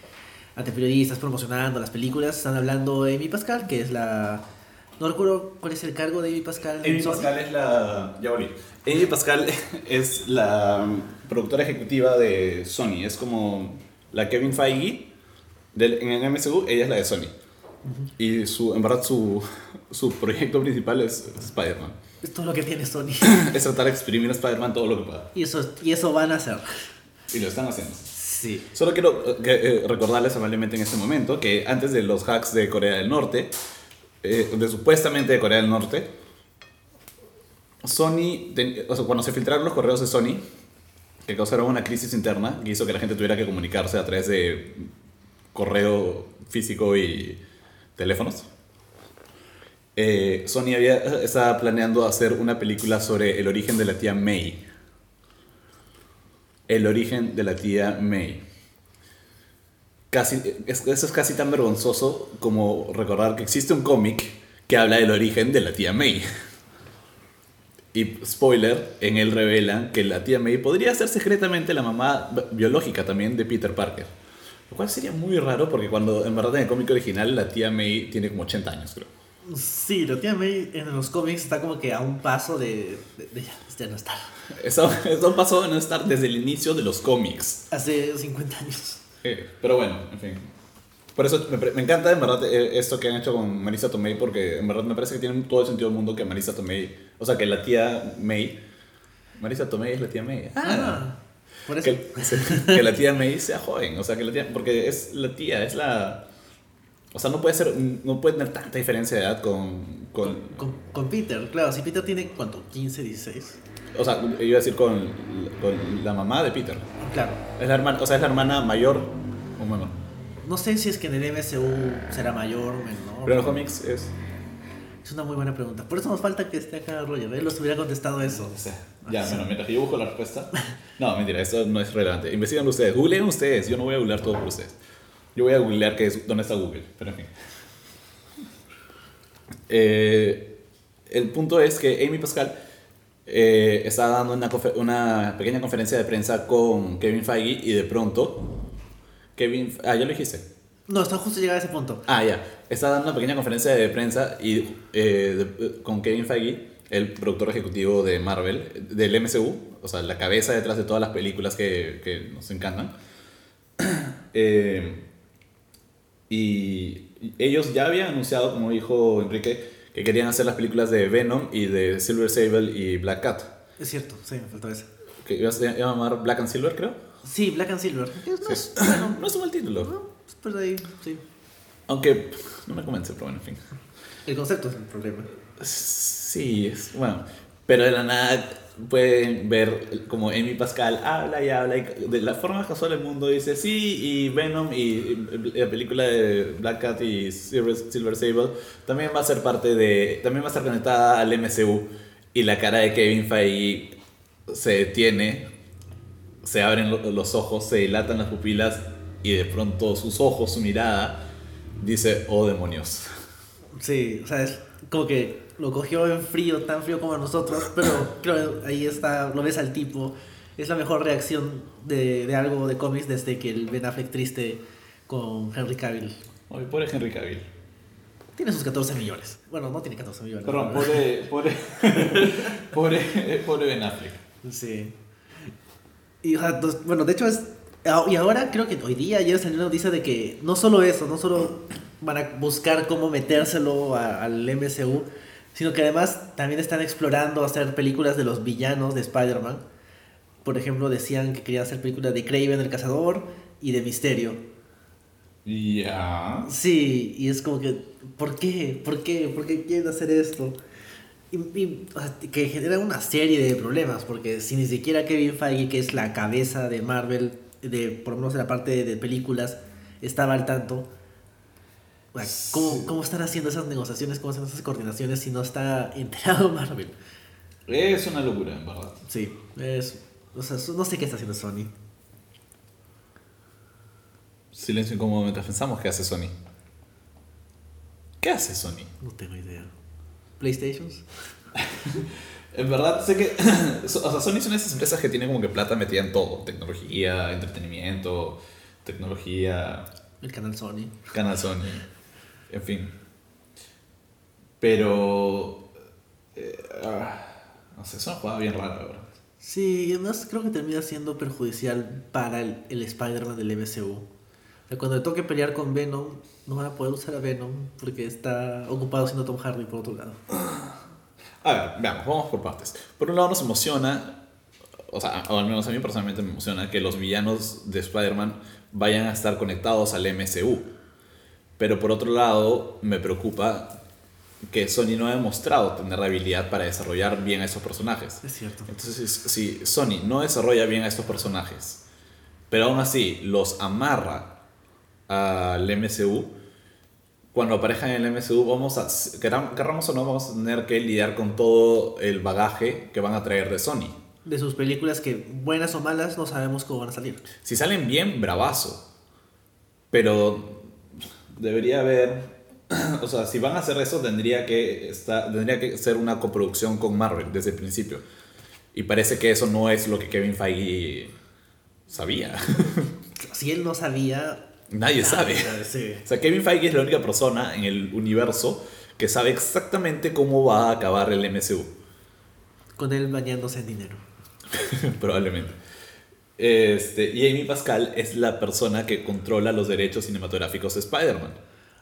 [0.54, 4.42] ante periodistas promocionando las películas, están hablando de Amy Pascal, que es la...
[4.98, 6.80] No recuerdo cuál es el cargo de Amy Pascal.
[6.84, 7.12] Amy Sony.
[7.12, 8.18] Pascal es la.
[8.22, 8.48] Ya volví.
[8.86, 9.46] Amy Pascal
[9.88, 10.86] es la
[11.28, 13.04] productora ejecutiva de Sony.
[13.04, 13.74] Es como
[14.12, 15.08] la Kevin Feige
[15.74, 17.28] del, en el MCU, ella es la de Sony.
[18.18, 19.42] Y su, en verdad su,
[19.90, 21.92] su proyecto principal es Spider-Man.
[22.22, 23.10] Es todo lo que tiene Sony.
[23.54, 25.30] es tratar de exprimir a Spider-Man todo lo que pueda.
[25.34, 26.58] y, eso, y eso van a hacer.
[27.34, 27.92] Y lo están haciendo.
[27.94, 28.64] Sí.
[28.72, 32.68] Solo quiero eh, eh, recordarles amablemente en este momento que antes de los hacks de
[32.68, 33.50] Corea del Norte,
[34.22, 36.08] eh, de supuestamente de Corea del Norte,
[37.84, 40.38] Sony, ten- o sea, cuando se filtraron los correos de Sony,
[41.26, 44.26] que causaron una crisis interna, que hizo que la gente tuviera que comunicarse a través
[44.28, 44.74] de
[45.52, 47.38] correo físico y
[47.96, 48.44] teléfonos.
[49.96, 54.64] Eh, Sony había, estaba planeando hacer una película sobre el origen de la tía May.
[56.68, 58.42] El origen de la tía May.
[60.10, 60.36] Casi,
[60.66, 64.22] es- eso es casi tan vergonzoso como recordar que existe un cómic
[64.66, 66.22] que habla del origen de la tía May.
[67.92, 72.42] Y spoiler, en él revelan que la tía May podría ser secretamente la mamá bi-
[72.52, 74.04] biológica también de Peter Parker.
[74.70, 77.70] Lo cual sería muy raro porque cuando en verdad en el cómic original la tía
[77.70, 79.06] May tiene como 80 años, creo.
[79.54, 83.26] Sí, la tía May en los cómics está como que a un paso de, de,
[83.26, 84.16] de ya, de no estar.
[84.64, 87.68] Eso, eso pasó de no estar desde el inicio de los cómics.
[87.70, 88.98] Hace 50 años.
[89.24, 90.34] Eh, pero bueno, en fin.
[91.14, 94.18] Por eso me, me encanta en verdad eh, esto que han hecho con Marisa Tomei
[94.18, 96.94] porque en verdad me parece que tiene todo el sentido del mundo que Marisa Tomei,
[97.18, 98.60] o sea, que la tía May,
[99.40, 100.50] Marisa Tomei es la tía May.
[100.54, 101.16] Ah,
[101.66, 101.84] por eso.
[101.84, 102.12] Que,
[102.66, 105.64] que la tía May sea joven, o sea, que la tía, porque es la tía,
[105.64, 106.28] es la...
[107.12, 110.06] O sea, no puede ser, no puede tener tanta diferencia de edad con...
[110.12, 112.62] con Con, con Peter, claro, si Peter tiene, ¿cuánto?
[112.72, 113.58] 15, 16.
[113.98, 115.08] o sea, iba a decir con,
[115.62, 116.76] con la mamá de Peter.
[117.14, 117.32] Claro.
[117.60, 119.00] Es la hermana, o sea, es la hermana mayor
[119.60, 119.88] o menor.
[120.46, 123.20] No sé si es que en el MCU será mayor o menor.
[123.24, 124.08] Pero en los cómics es...
[125.02, 125.84] Es una muy buena pregunta.
[125.88, 127.32] Por eso nos falta que esté acá Roger.
[127.32, 128.48] Él nos hubiera contestado eso.
[128.52, 128.72] No sé.
[129.08, 130.50] Ya, bueno, mientras que yo busco la respuesta.
[130.98, 132.32] No, mentira, eso no es relevante.
[132.32, 133.68] Investigan ustedes, googleen ustedes.
[133.68, 134.74] Yo no voy a googlear todo por ustedes.
[135.36, 137.26] Yo voy a googlear qué es, dónde está Google, pero en fin.
[139.68, 140.58] Eh,
[141.10, 142.54] el punto es que Amy Pascal
[143.26, 144.32] eh, está dando
[144.76, 148.42] una, pequeña conferencia de prensa con Kevin Feige y de pronto
[149.36, 149.76] Kevin...
[149.84, 150.40] Ah, ya lo dijiste.
[150.88, 152.02] No, está justo llegar a ese punto.
[152.06, 152.42] Ah, ya.
[152.70, 157.50] Está dando una pequeña conferencia de prensa y, eh, de- con Kevin Feige, el productor
[157.50, 162.00] ejecutivo de Marvel, del MCU, o sea, la cabeza detrás de todas las películas que,
[162.02, 162.92] que nos encantan.
[164.38, 165.02] Eh,
[166.28, 167.08] y
[167.38, 171.66] ellos ya habían anunciado, como dijo Enrique, que querían hacer las películas de Venom y
[171.66, 173.42] de Silver Sable y Black Cat.
[173.78, 174.84] Es cierto, sí, me faltó eso.
[175.26, 176.94] Que iba a llamar Black and Silver, creo.
[177.24, 178.08] Sí, Black and Silver.
[178.26, 178.70] No, Sí.
[178.78, 179.84] bueno, No es un mal título.
[179.84, 180.10] no,
[180.42, 181.16] pues ahí, sí.
[181.88, 182.30] Aunque
[182.66, 183.56] no me convence, pero bueno, en fin.
[184.26, 185.24] El concepto es el problema.
[185.62, 187.24] Sí, es, bueno,
[187.64, 188.48] pero de la nada
[188.90, 193.00] pueden ver como Amy Pascal habla y habla y de la forma más casual del
[193.00, 198.48] mundo dice sí y Venom y, la película de Black Cat y Silver, Silver Sable
[198.86, 201.88] también va a ser parte de también va a estar conectada al MCU
[202.34, 203.90] y la cara de Kevin Feige
[204.52, 205.46] se detiene
[206.44, 208.78] se abren lo- los ojos se dilatan las pupilas
[209.22, 211.24] y de pronto sus ojos su mirada
[211.82, 213.06] dice oh demonios
[213.80, 214.58] Sí, o sea, es
[214.90, 219.42] como que lo cogió en frío, tan frío como nosotros, pero creo ahí está, lo
[219.42, 220.14] ves al tipo.
[220.58, 224.58] Es la mejor reacción de, de algo de cómics desde que el Ben Affleck triste
[225.06, 226.14] con Henry Cavill.
[226.48, 227.40] Pobre Henry Cavill
[228.36, 229.38] Tiene sus 14 millones.
[229.50, 230.46] Bueno, no tiene 14 millones.
[230.46, 231.52] Perdón, pobre, pobre,
[232.72, 234.12] pobre, pobre Ben Affleck.
[234.50, 234.92] Sí.
[236.22, 236.36] Y,
[236.84, 237.40] bueno, de hecho es...
[238.08, 241.06] Y ahora creo que hoy día ayer salió una noticia de que no solo eso,
[241.06, 241.60] no solo
[242.00, 245.04] van a buscar cómo metérselo a- al MCU,
[245.56, 249.56] sino que además también están explorando hacer películas de los villanos de Spider-Man.
[250.44, 253.24] Por ejemplo, decían que querían hacer películas de Craven el Cazador
[253.62, 254.34] y de Misterio.
[255.46, 256.44] Ya.
[256.50, 257.72] Sí, y es como que,
[258.18, 258.78] ¿por qué?
[258.84, 259.32] ¿Por qué?
[259.34, 260.52] ¿Por qué quieren hacer esto?
[261.32, 265.32] Y, y, o sea, que genera una serie de problemas, porque si ni siquiera Kevin
[265.32, 267.32] Feige, que es la cabeza de Marvel,
[267.62, 269.56] de, por lo menos en la parte de, de películas,
[270.02, 270.86] estaba al tanto,
[272.50, 272.86] ¿cómo.
[272.86, 276.90] ¿cómo están haciendo esas negociaciones, cómo están esas coordinaciones si no está enterado Marvel?
[277.66, 278.92] Es una locura, en verdad.
[279.08, 280.00] Sí, es,
[280.34, 281.66] o sea, no sé qué está haciendo Sony.
[284.52, 286.28] Silencio incómodo mientras pensamos qué hace Sony.
[288.20, 288.84] ¿Qué hace Sony?
[289.02, 289.64] No tengo idea.
[290.38, 291.02] ¿PlayStations?
[292.56, 293.36] En verdad, sé que.
[293.84, 297.32] o sea, Sony son esas empresas que tienen como que plata metida en todo: tecnología,
[297.32, 298.40] entretenimiento,
[298.84, 299.84] tecnología,
[300.22, 300.86] El canal Sony.
[301.12, 301.66] canal Sony,
[302.50, 302.90] en fin.
[304.60, 305.72] Pero.
[306.34, 307.26] eh, ah,
[307.76, 309.02] no sé, es una jugada bien rara, la verdad.
[309.38, 314.00] Sí, y además creo que termina siendo perjudicial para el, el Spider-Man del MCU.
[314.78, 316.08] Cuando le toque pelear con Venom,
[316.46, 319.94] no van a poder usar a Venom porque está ocupado siendo Tom Hardy por otro
[319.94, 320.12] lado.
[321.44, 322.74] A ver, veamos, vamos por partes.
[322.98, 324.26] Por un lado nos emociona,
[324.90, 328.34] o sea, o al menos a mí personalmente me emociona que los villanos de Spider-Man
[328.72, 330.60] vayan a estar conectados al MCU.
[331.58, 333.82] Pero por otro lado, me preocupa
[334.50, 338.20] que Sony no ha demostrado tener la habilidad para desarrollar bien a esos personajes.
[338.22, 338.64] Es cierto.
[338.68, 341.86] Entonces, si Sony no desarrolla bien a estos personajes,
[342.50, 344.40] pero aún así los amarra
[345.08, 346.26] al MCU,
[347.32, 348.88] cuando aparezcan en el MCU, vamos a,
[349.20, 353.22] querramos o no, vamos a tener que lidiar con todo el bagaje que van a
[353.22, 353.88] traer de Sony.
[354.24, 357.22] De sus películas que, buenas o malas, no sabemos cómo van a salir.
[357.42, 358.90] Si salen bien, bravazo.
[359.90, 360.55] Pero
[361.38, 362.36] debería haber.
[363.02, 366.78] O sea, si van a hacer eso, tendría que, estar, tendría que ser una coproducción
[366.78, 368.00] con Marvel desde el principio.
[368.74, 371.10] Y parece que eso no es lo que Kevin Feige
[371.86, 372.36] sabía.
[373.32, 375.36] Si él no sabía, Nadie sabe.
[375.64, 375.94] Sí.
[376.04, 378.66] O sea, Kevin Feige es la única persona en el universo
[378.98, 381.64] que sabe exactamente cómo va a acabar el MCU.
[382.76, 383.96] Con él bañándose en dinero.
[385.00, 385.52] Probablemente.
[386.38, 391.32] Este, y Amy Pascal es la persona que controla los derechos cinematográficos de Spider-Man.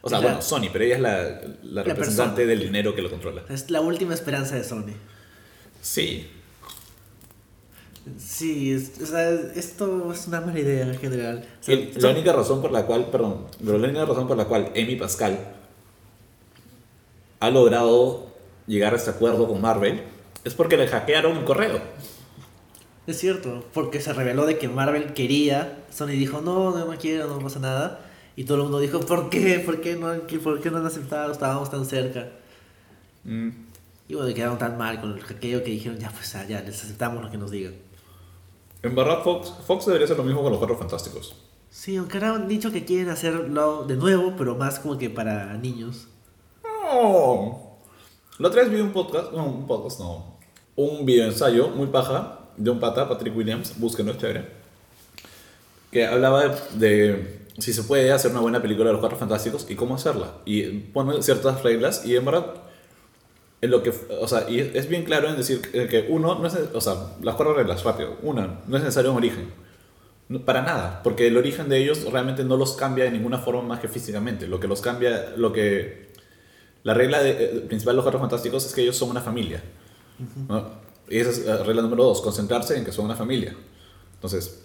[0.01, 2.47] O sea, La- bueno, Sony, pero ella es la, la representante persona.
[2.47, 3.43] del dinero que lo controla.
[3.49, 4.93] Es la última esperanza de Sony.
[5.81, 6.27] Sí.
[8.19, 11.43] Sí, es- o sea, esto es una mala idea en general.
[11.59, 14.37] O sea, El- la única razón por la cual, perdón, pero la única razón por
[14.37, 15.39] la cual Amy Pascal
[17.39, 18.27] ha logrado
[18.67, 20.01] llegar a este acuerdo con Marvel
[20.43, 21.79] es porque le hackearon el correo.
[23.07, 27.27] Es cierto, porque se reveló de que Marvel quería, Sony dijo, no, no, no quiero,
[27.27, 28.01] no pasa nada.
[28.35, 29.59] Y todo el mundo dijo, ¿por qué?
[29.65, 31.31] ¿Por qué no, ¿Qué- ¿Por qué no han aceptado?
[31.31, 32.27] Estábamos tan cerca.
[33.23, 33.49] Mm.
[34.07, 37.23] Y bueno, quedaron tan mal con el hackeo que dijeron, ya pues ya, les aceptamos
[37.23, 37.73] lo que nos digan.
[38.83, 41.35] En verdad, Fox, Fox debería hacer lo mismo con los Cuatro Fantásticos.
[41.69, 45.53] Sí, aunque ahora han dicho que quieren hacerlo de nuevo, pero más como que para
[45.57, 46.07] niños.
[46.63, 47.77] No.
[48.37, 50.37] La otra vez vi un podcast, no, un podcast no,
[50.75, 54.45] un video ensayo muy paja de un pata, Patrick Williams, búsquenlo, es chévere,
[55.91, 59.75] que hablaba de, si se puede hacer una buena película de los Cuatro Fantásticos y
[59.75, 60.33] cómo hacerla.
[60.45, 62.47] Y pone ciertas reglas y en verdad,
[63.61, 66.55] en lo que, o sea, y es bien claro en decir que uno, no es,
[66.73, 68.17] o sea, las cuatro reglas, rápido.
[68.23, 69.49] Una, no es necesario un origen.
[70.43, 73.79] Para nada, porque el origen de ellos realmente no los cambia de ninguna forma más
[73.79, 74.47] que físicamente.
[74.47, 76.09] Lo que los cambia, lo que
[76.83, 79.61] la regla de- eh, principal de los Cuatro Fantásticos es que ellos son una familia.
[80.49, 80.84] ¿no?
[81.09, 83.55] Y esa es la regla número dos, concentrarse en que son una familia.
[84.15, 84.63] Entonces,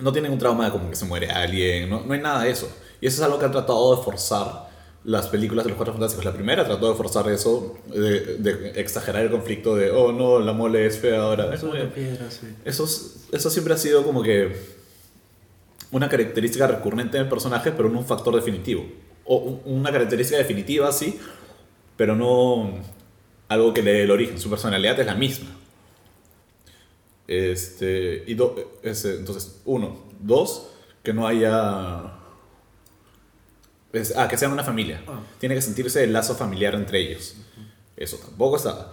[0.00, 2.68] no tienen un trauma como que se muere alguien, no, no hay nada de eso.
[3.00, 4.70] Y eso es algo que han tratado de forzar
[5.04, 6.24] las películas de los Cuatro Fantásticos.
[6.24, 10.52] La primera trató de forzar eso, de, de exagerar el conflicto de, oh no, la
[10.52, 11.46] mole es fea ahora.
[11.52, 12.46] Es Eso piedra, sí.
[12.64, 14.54] eso, es- eso siempre ha sido como que
[15.90, 18.86] una característica recurrente del personaje, pero no un factor definitivo.
[19.24, 21.18] O un- una característica definitiva, sí,
[21.96, 22.72] pero no
[23.48, 24.38] algo que le dé el origen.
[24.38, 25.48] Su personalidad es la misma.
[27.52, 29.96] Este, y do- ese, entonces, uno.
[30.20, 30.68] Dos,
[31.02, 32.12] que no haya...
[33.92, 35.02] es- ah, que sean una familia.
[35.06, 35.20] Ah.
[35.38, 37.36] Tiene que sentirse el lazo familiar entre ellos.
[37.96, 38.92] Eso tampoco está.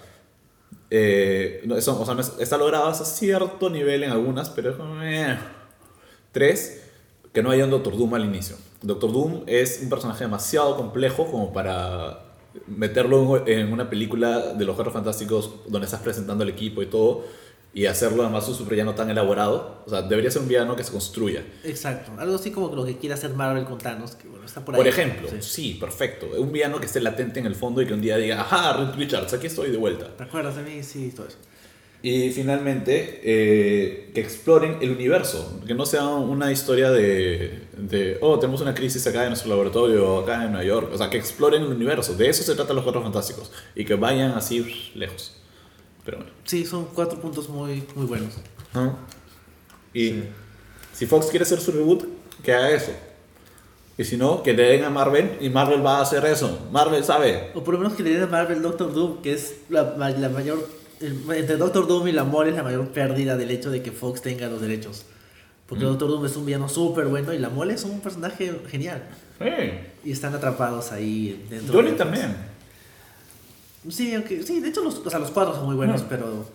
[0.92, 4.76] Eh, no, eso, o sea, no es- está logrado hasta cierto nivel en algunas, pero
[5.04, 5.38] eh.
[6.32, 6.84] Tres,
[7.34, 8.56] que no haya un Doctor Doom al inicio.
[8.82, 12.26] Doctor Doom es un personaje demasiado complejo como para
[12.68, 16.88] meterlo en en una película de los Cuatro Fantásticos donde estás presentando el equipo y
[16.88, 17.24] todo
[17.74, 19.84] y hacerlo además un supervillano tan elaborado.
[19.86, 21.44] O sea, debería ser un villano que se construya.
[21.64, 24.76] Exacto, algo así como lo que quiere hacer Marvel con Thanos, que bueno, está por
[24.76, 24.80] ahí.
[24.80, 25.36] Por ejemplo, Sí.
[25.42, 26.28] sí, perfecto.
[26.38, 29.34] Un villano que esté latente en el fondo y que un día diga, ajá, Richards,
[29.34, 30.08] aquí estoy de vuelta.
[30.18, 30.84] ¿Te acuerdas de mí?
[30.84, 31.38] Sí, todo eso.
[32.02, 38.40] Y finalmente, eh, que exploren el universo, que no sea una historia de, de, oh,
[38.40, 41.62] tenemos una crisis acá en nuestro laboratorio, acá en Nueva York, o sea, que exploren
[41.62, 44.66] el universo, de eso se trata los Cuatro Fantásticos, y que vayan así
[44.96, 45.36] lejos.
[46.10, 46.34] Pero bueno.
[46.44, 48.34] Sí, son cuatro puntos muy, muy buenos.
[49.94, 50.24] Y Sí.
[50.94, 52.06] si Fox quiere hacer su reboot,
[52.44, 52.92] que haga eso.
[53.96, 56.68] Y si no, que le den a Marvel y Marvel va a hacer eso.
[56.72, 57.52] Marvel sabe.
[57.54, 60.30] O por lo menos que le den a Marvel Doctor Doom, que es la, la
[60.30, 60.68] mayor.
[61.02, 64.22] entre Doctor Doom y la Mole es la mayor pérdida del hecho de que Fox
[64.22, 65.06] tenga los derechos.
[65.68, 65.90] Porque Mm.
[65.90, 69.04] Doctor Doom es un villano súper bueno y la Mole es un personaje genial.
[69.40, 71.74] Hey, Y están atrapados ahí dentro.
[71.76, 72.36] Johnny de- también.
[73.88, 76.06] Sí, aunque, sí, de hecho los, o sea, los cuatro son muy buenos, Mm.
[76.10, 76.46] pero.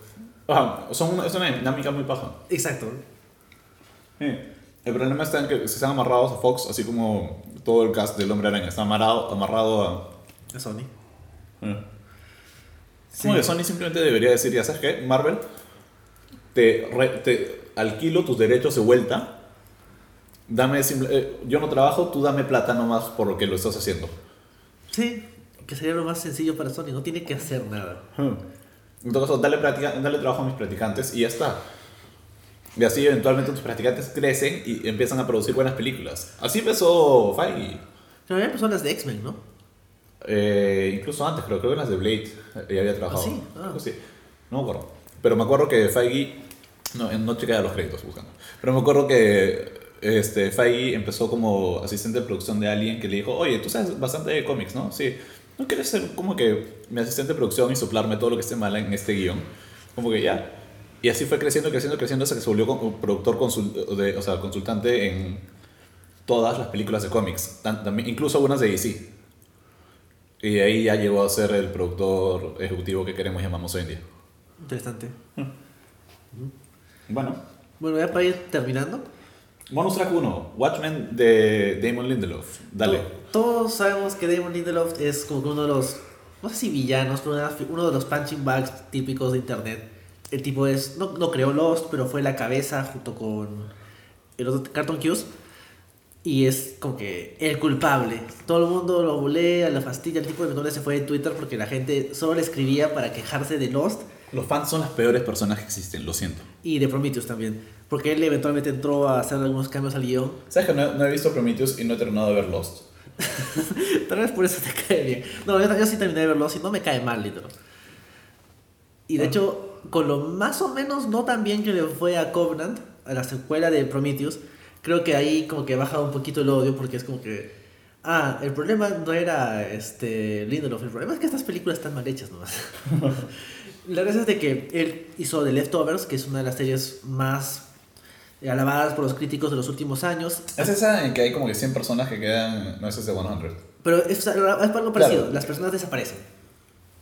[0.47, 2.31] Ajá, son, es una dinámica muy paja.
[2.49, 2.87] Exacto.
[4.19, 4.25] Sí.
[4.85, 8.17] El problema está en que se están amarrados a Fox, así como todo el cast
[8.19, 10.09] del Hombre Araña está amarrado, amarrado a...
[10.55, 10.81] A Sony.
[11.63, 11.83] Eh.
[13.11, 13.23] Sí.
[13.23, 15.39] Como que Sony simplemente debería decir, ya sabes qué, Marvel,
[16.53, 19.39] te, re- te alquilo tus derechos de vuelta,
[20.47, 23.75] dame simple- eh, yo no trabajo, tú dame plata nomás por lo que lo estás
[23.75, 24.07] haciendo.
[24.91, 25.25] Sí,
[25.65, 28.03] que sería lo más sencillo para Sony, no tiene que hacer nada.
[28.17, 31.59] En todo caso, dale, dale trabajo a mis practicantes y ya está.
[32.77, 36.35] Y así eventualmente tus practicantes crecen y empiezan a producir buenas películas.
[36.41, 37.77] Así empezó Feige.
[38.27, 39.35] Pero había personas de X-Men, ¿no?
[40.27, 42.31] Eh, incluso antes, creo, creo que en las de Blade
[42.69, 43.21] ya había trabajado.
[43.21, 43.43] ¿Ah, sí?
[43.55, 43.73] Ah.
[43.79, 43.93] Sí.
[44.51, 44.89] No me acuerdo.
[45.21, 46.35] Pero me acuerdo que Feige.
[46.95, 48.31] No, no chequea los créditos buscando.
[48.59, 53.17] Pero me acuerdo que este, Feige empezó como asistente de producción de alguien que le
[53.17, 54.91] dijo: Oye, tú sabes bastante de cómics, ¿no?
[54.91, 55.15] Sí.
[55.57, 58.55] ¿No quieres ser como que mi asistente de producción y soplarme todo lo que esté
[58.55, 59.39] mal en este guion?
[59.95, 60.51] Como que ya.
[61.01, 64.21] Y así fue creciendo, creciendo, creciendo hasta que se volvió con- productor, consul- de, o
[64.21, 65.39] sea, consultante en
[66.25, 69.09] todas las películas de cómics, tan- también, incluso algunas de DC.
[70.41, 73.81] Y de ahí ya llegó a ser el productor ejecutivo que queremos y llamamos hoy
[73.83, 74.01] en día.
[74.59, 75.07] Interesante.
[77.07, 77.35] Bueno,
[77.79, 79.03] Bueno, ya para ir terminando,
[79.71, 82.59] Bonus track 1, Watchmen de Damon Lindelof.
[82.71, 82.99] Dale.
[83.31, 85.97] To- Todos sabemos que Damon Lindelof es como uno de los,
[86.41, 89.89] no sé si villanos, pero uno de los punching bags típicos de internet.
[90.31, 93.47] El tipo es, no, no creó Lost, pero fue la cabeza junto con
[94.37, 95.25] el otro Carton Cues.
[96.23, 98.19] Y es como que el culpable.
[98.47, 100.21] Todo el mundo lo bulea, lo fastidia.
[100.21, 103.13] El tipo de menores se fue de Twitter porque la gente solo le escribía para
[103.13, 104.01] quejarse de Lost
[104.31, 106.41] Los fans son las peores personas que existen, lo siento.
[106.63, 107.61] y de Prometheus también.
[107.89, 110.31] Porque él eventualmente entró a hacer algunos cambios al guion.
[110.49, 112.81] ¿Sabes que no, no he visto Prometheus y no he terminado de ver Lost?
[114.09, 115.23] Tal vez por eso te cae bien.
[115.45, 117.49] No, yo, yo sí terminé de verlo, si no me cae mal, literal.
[119.07, 119.27] Y de Ah.
[119.27, 123.13] hecho, con lo más o menos no tan bien que le fue a Covenant, a
[123.13, 124.39] la secuela de Prometheus,
[124.81, 127.53] creo que ahí como que baja un poquito el odio porque es como que.
[128.07, 132.07] Ah, el problema no era este Lindelof, el problema es que estas películas están mal
[132.07, 132.53] hechas nomás.
[133.87, 136.99] la verdad es de que él hizo The Leftovers, que es una de las series
[137.03, 137.64] más
[138.49, 140.41] alabadas por los críticos de los últimos años.
[140.57, 142.79] Es esa en que hay como que 100 personas que quedan.
[142.81, 143.25] No es ese 100.
[143.83, 145.33] Pero es, es algo parecido, Claro.
[145.33, 146.17] las personas desaparecen.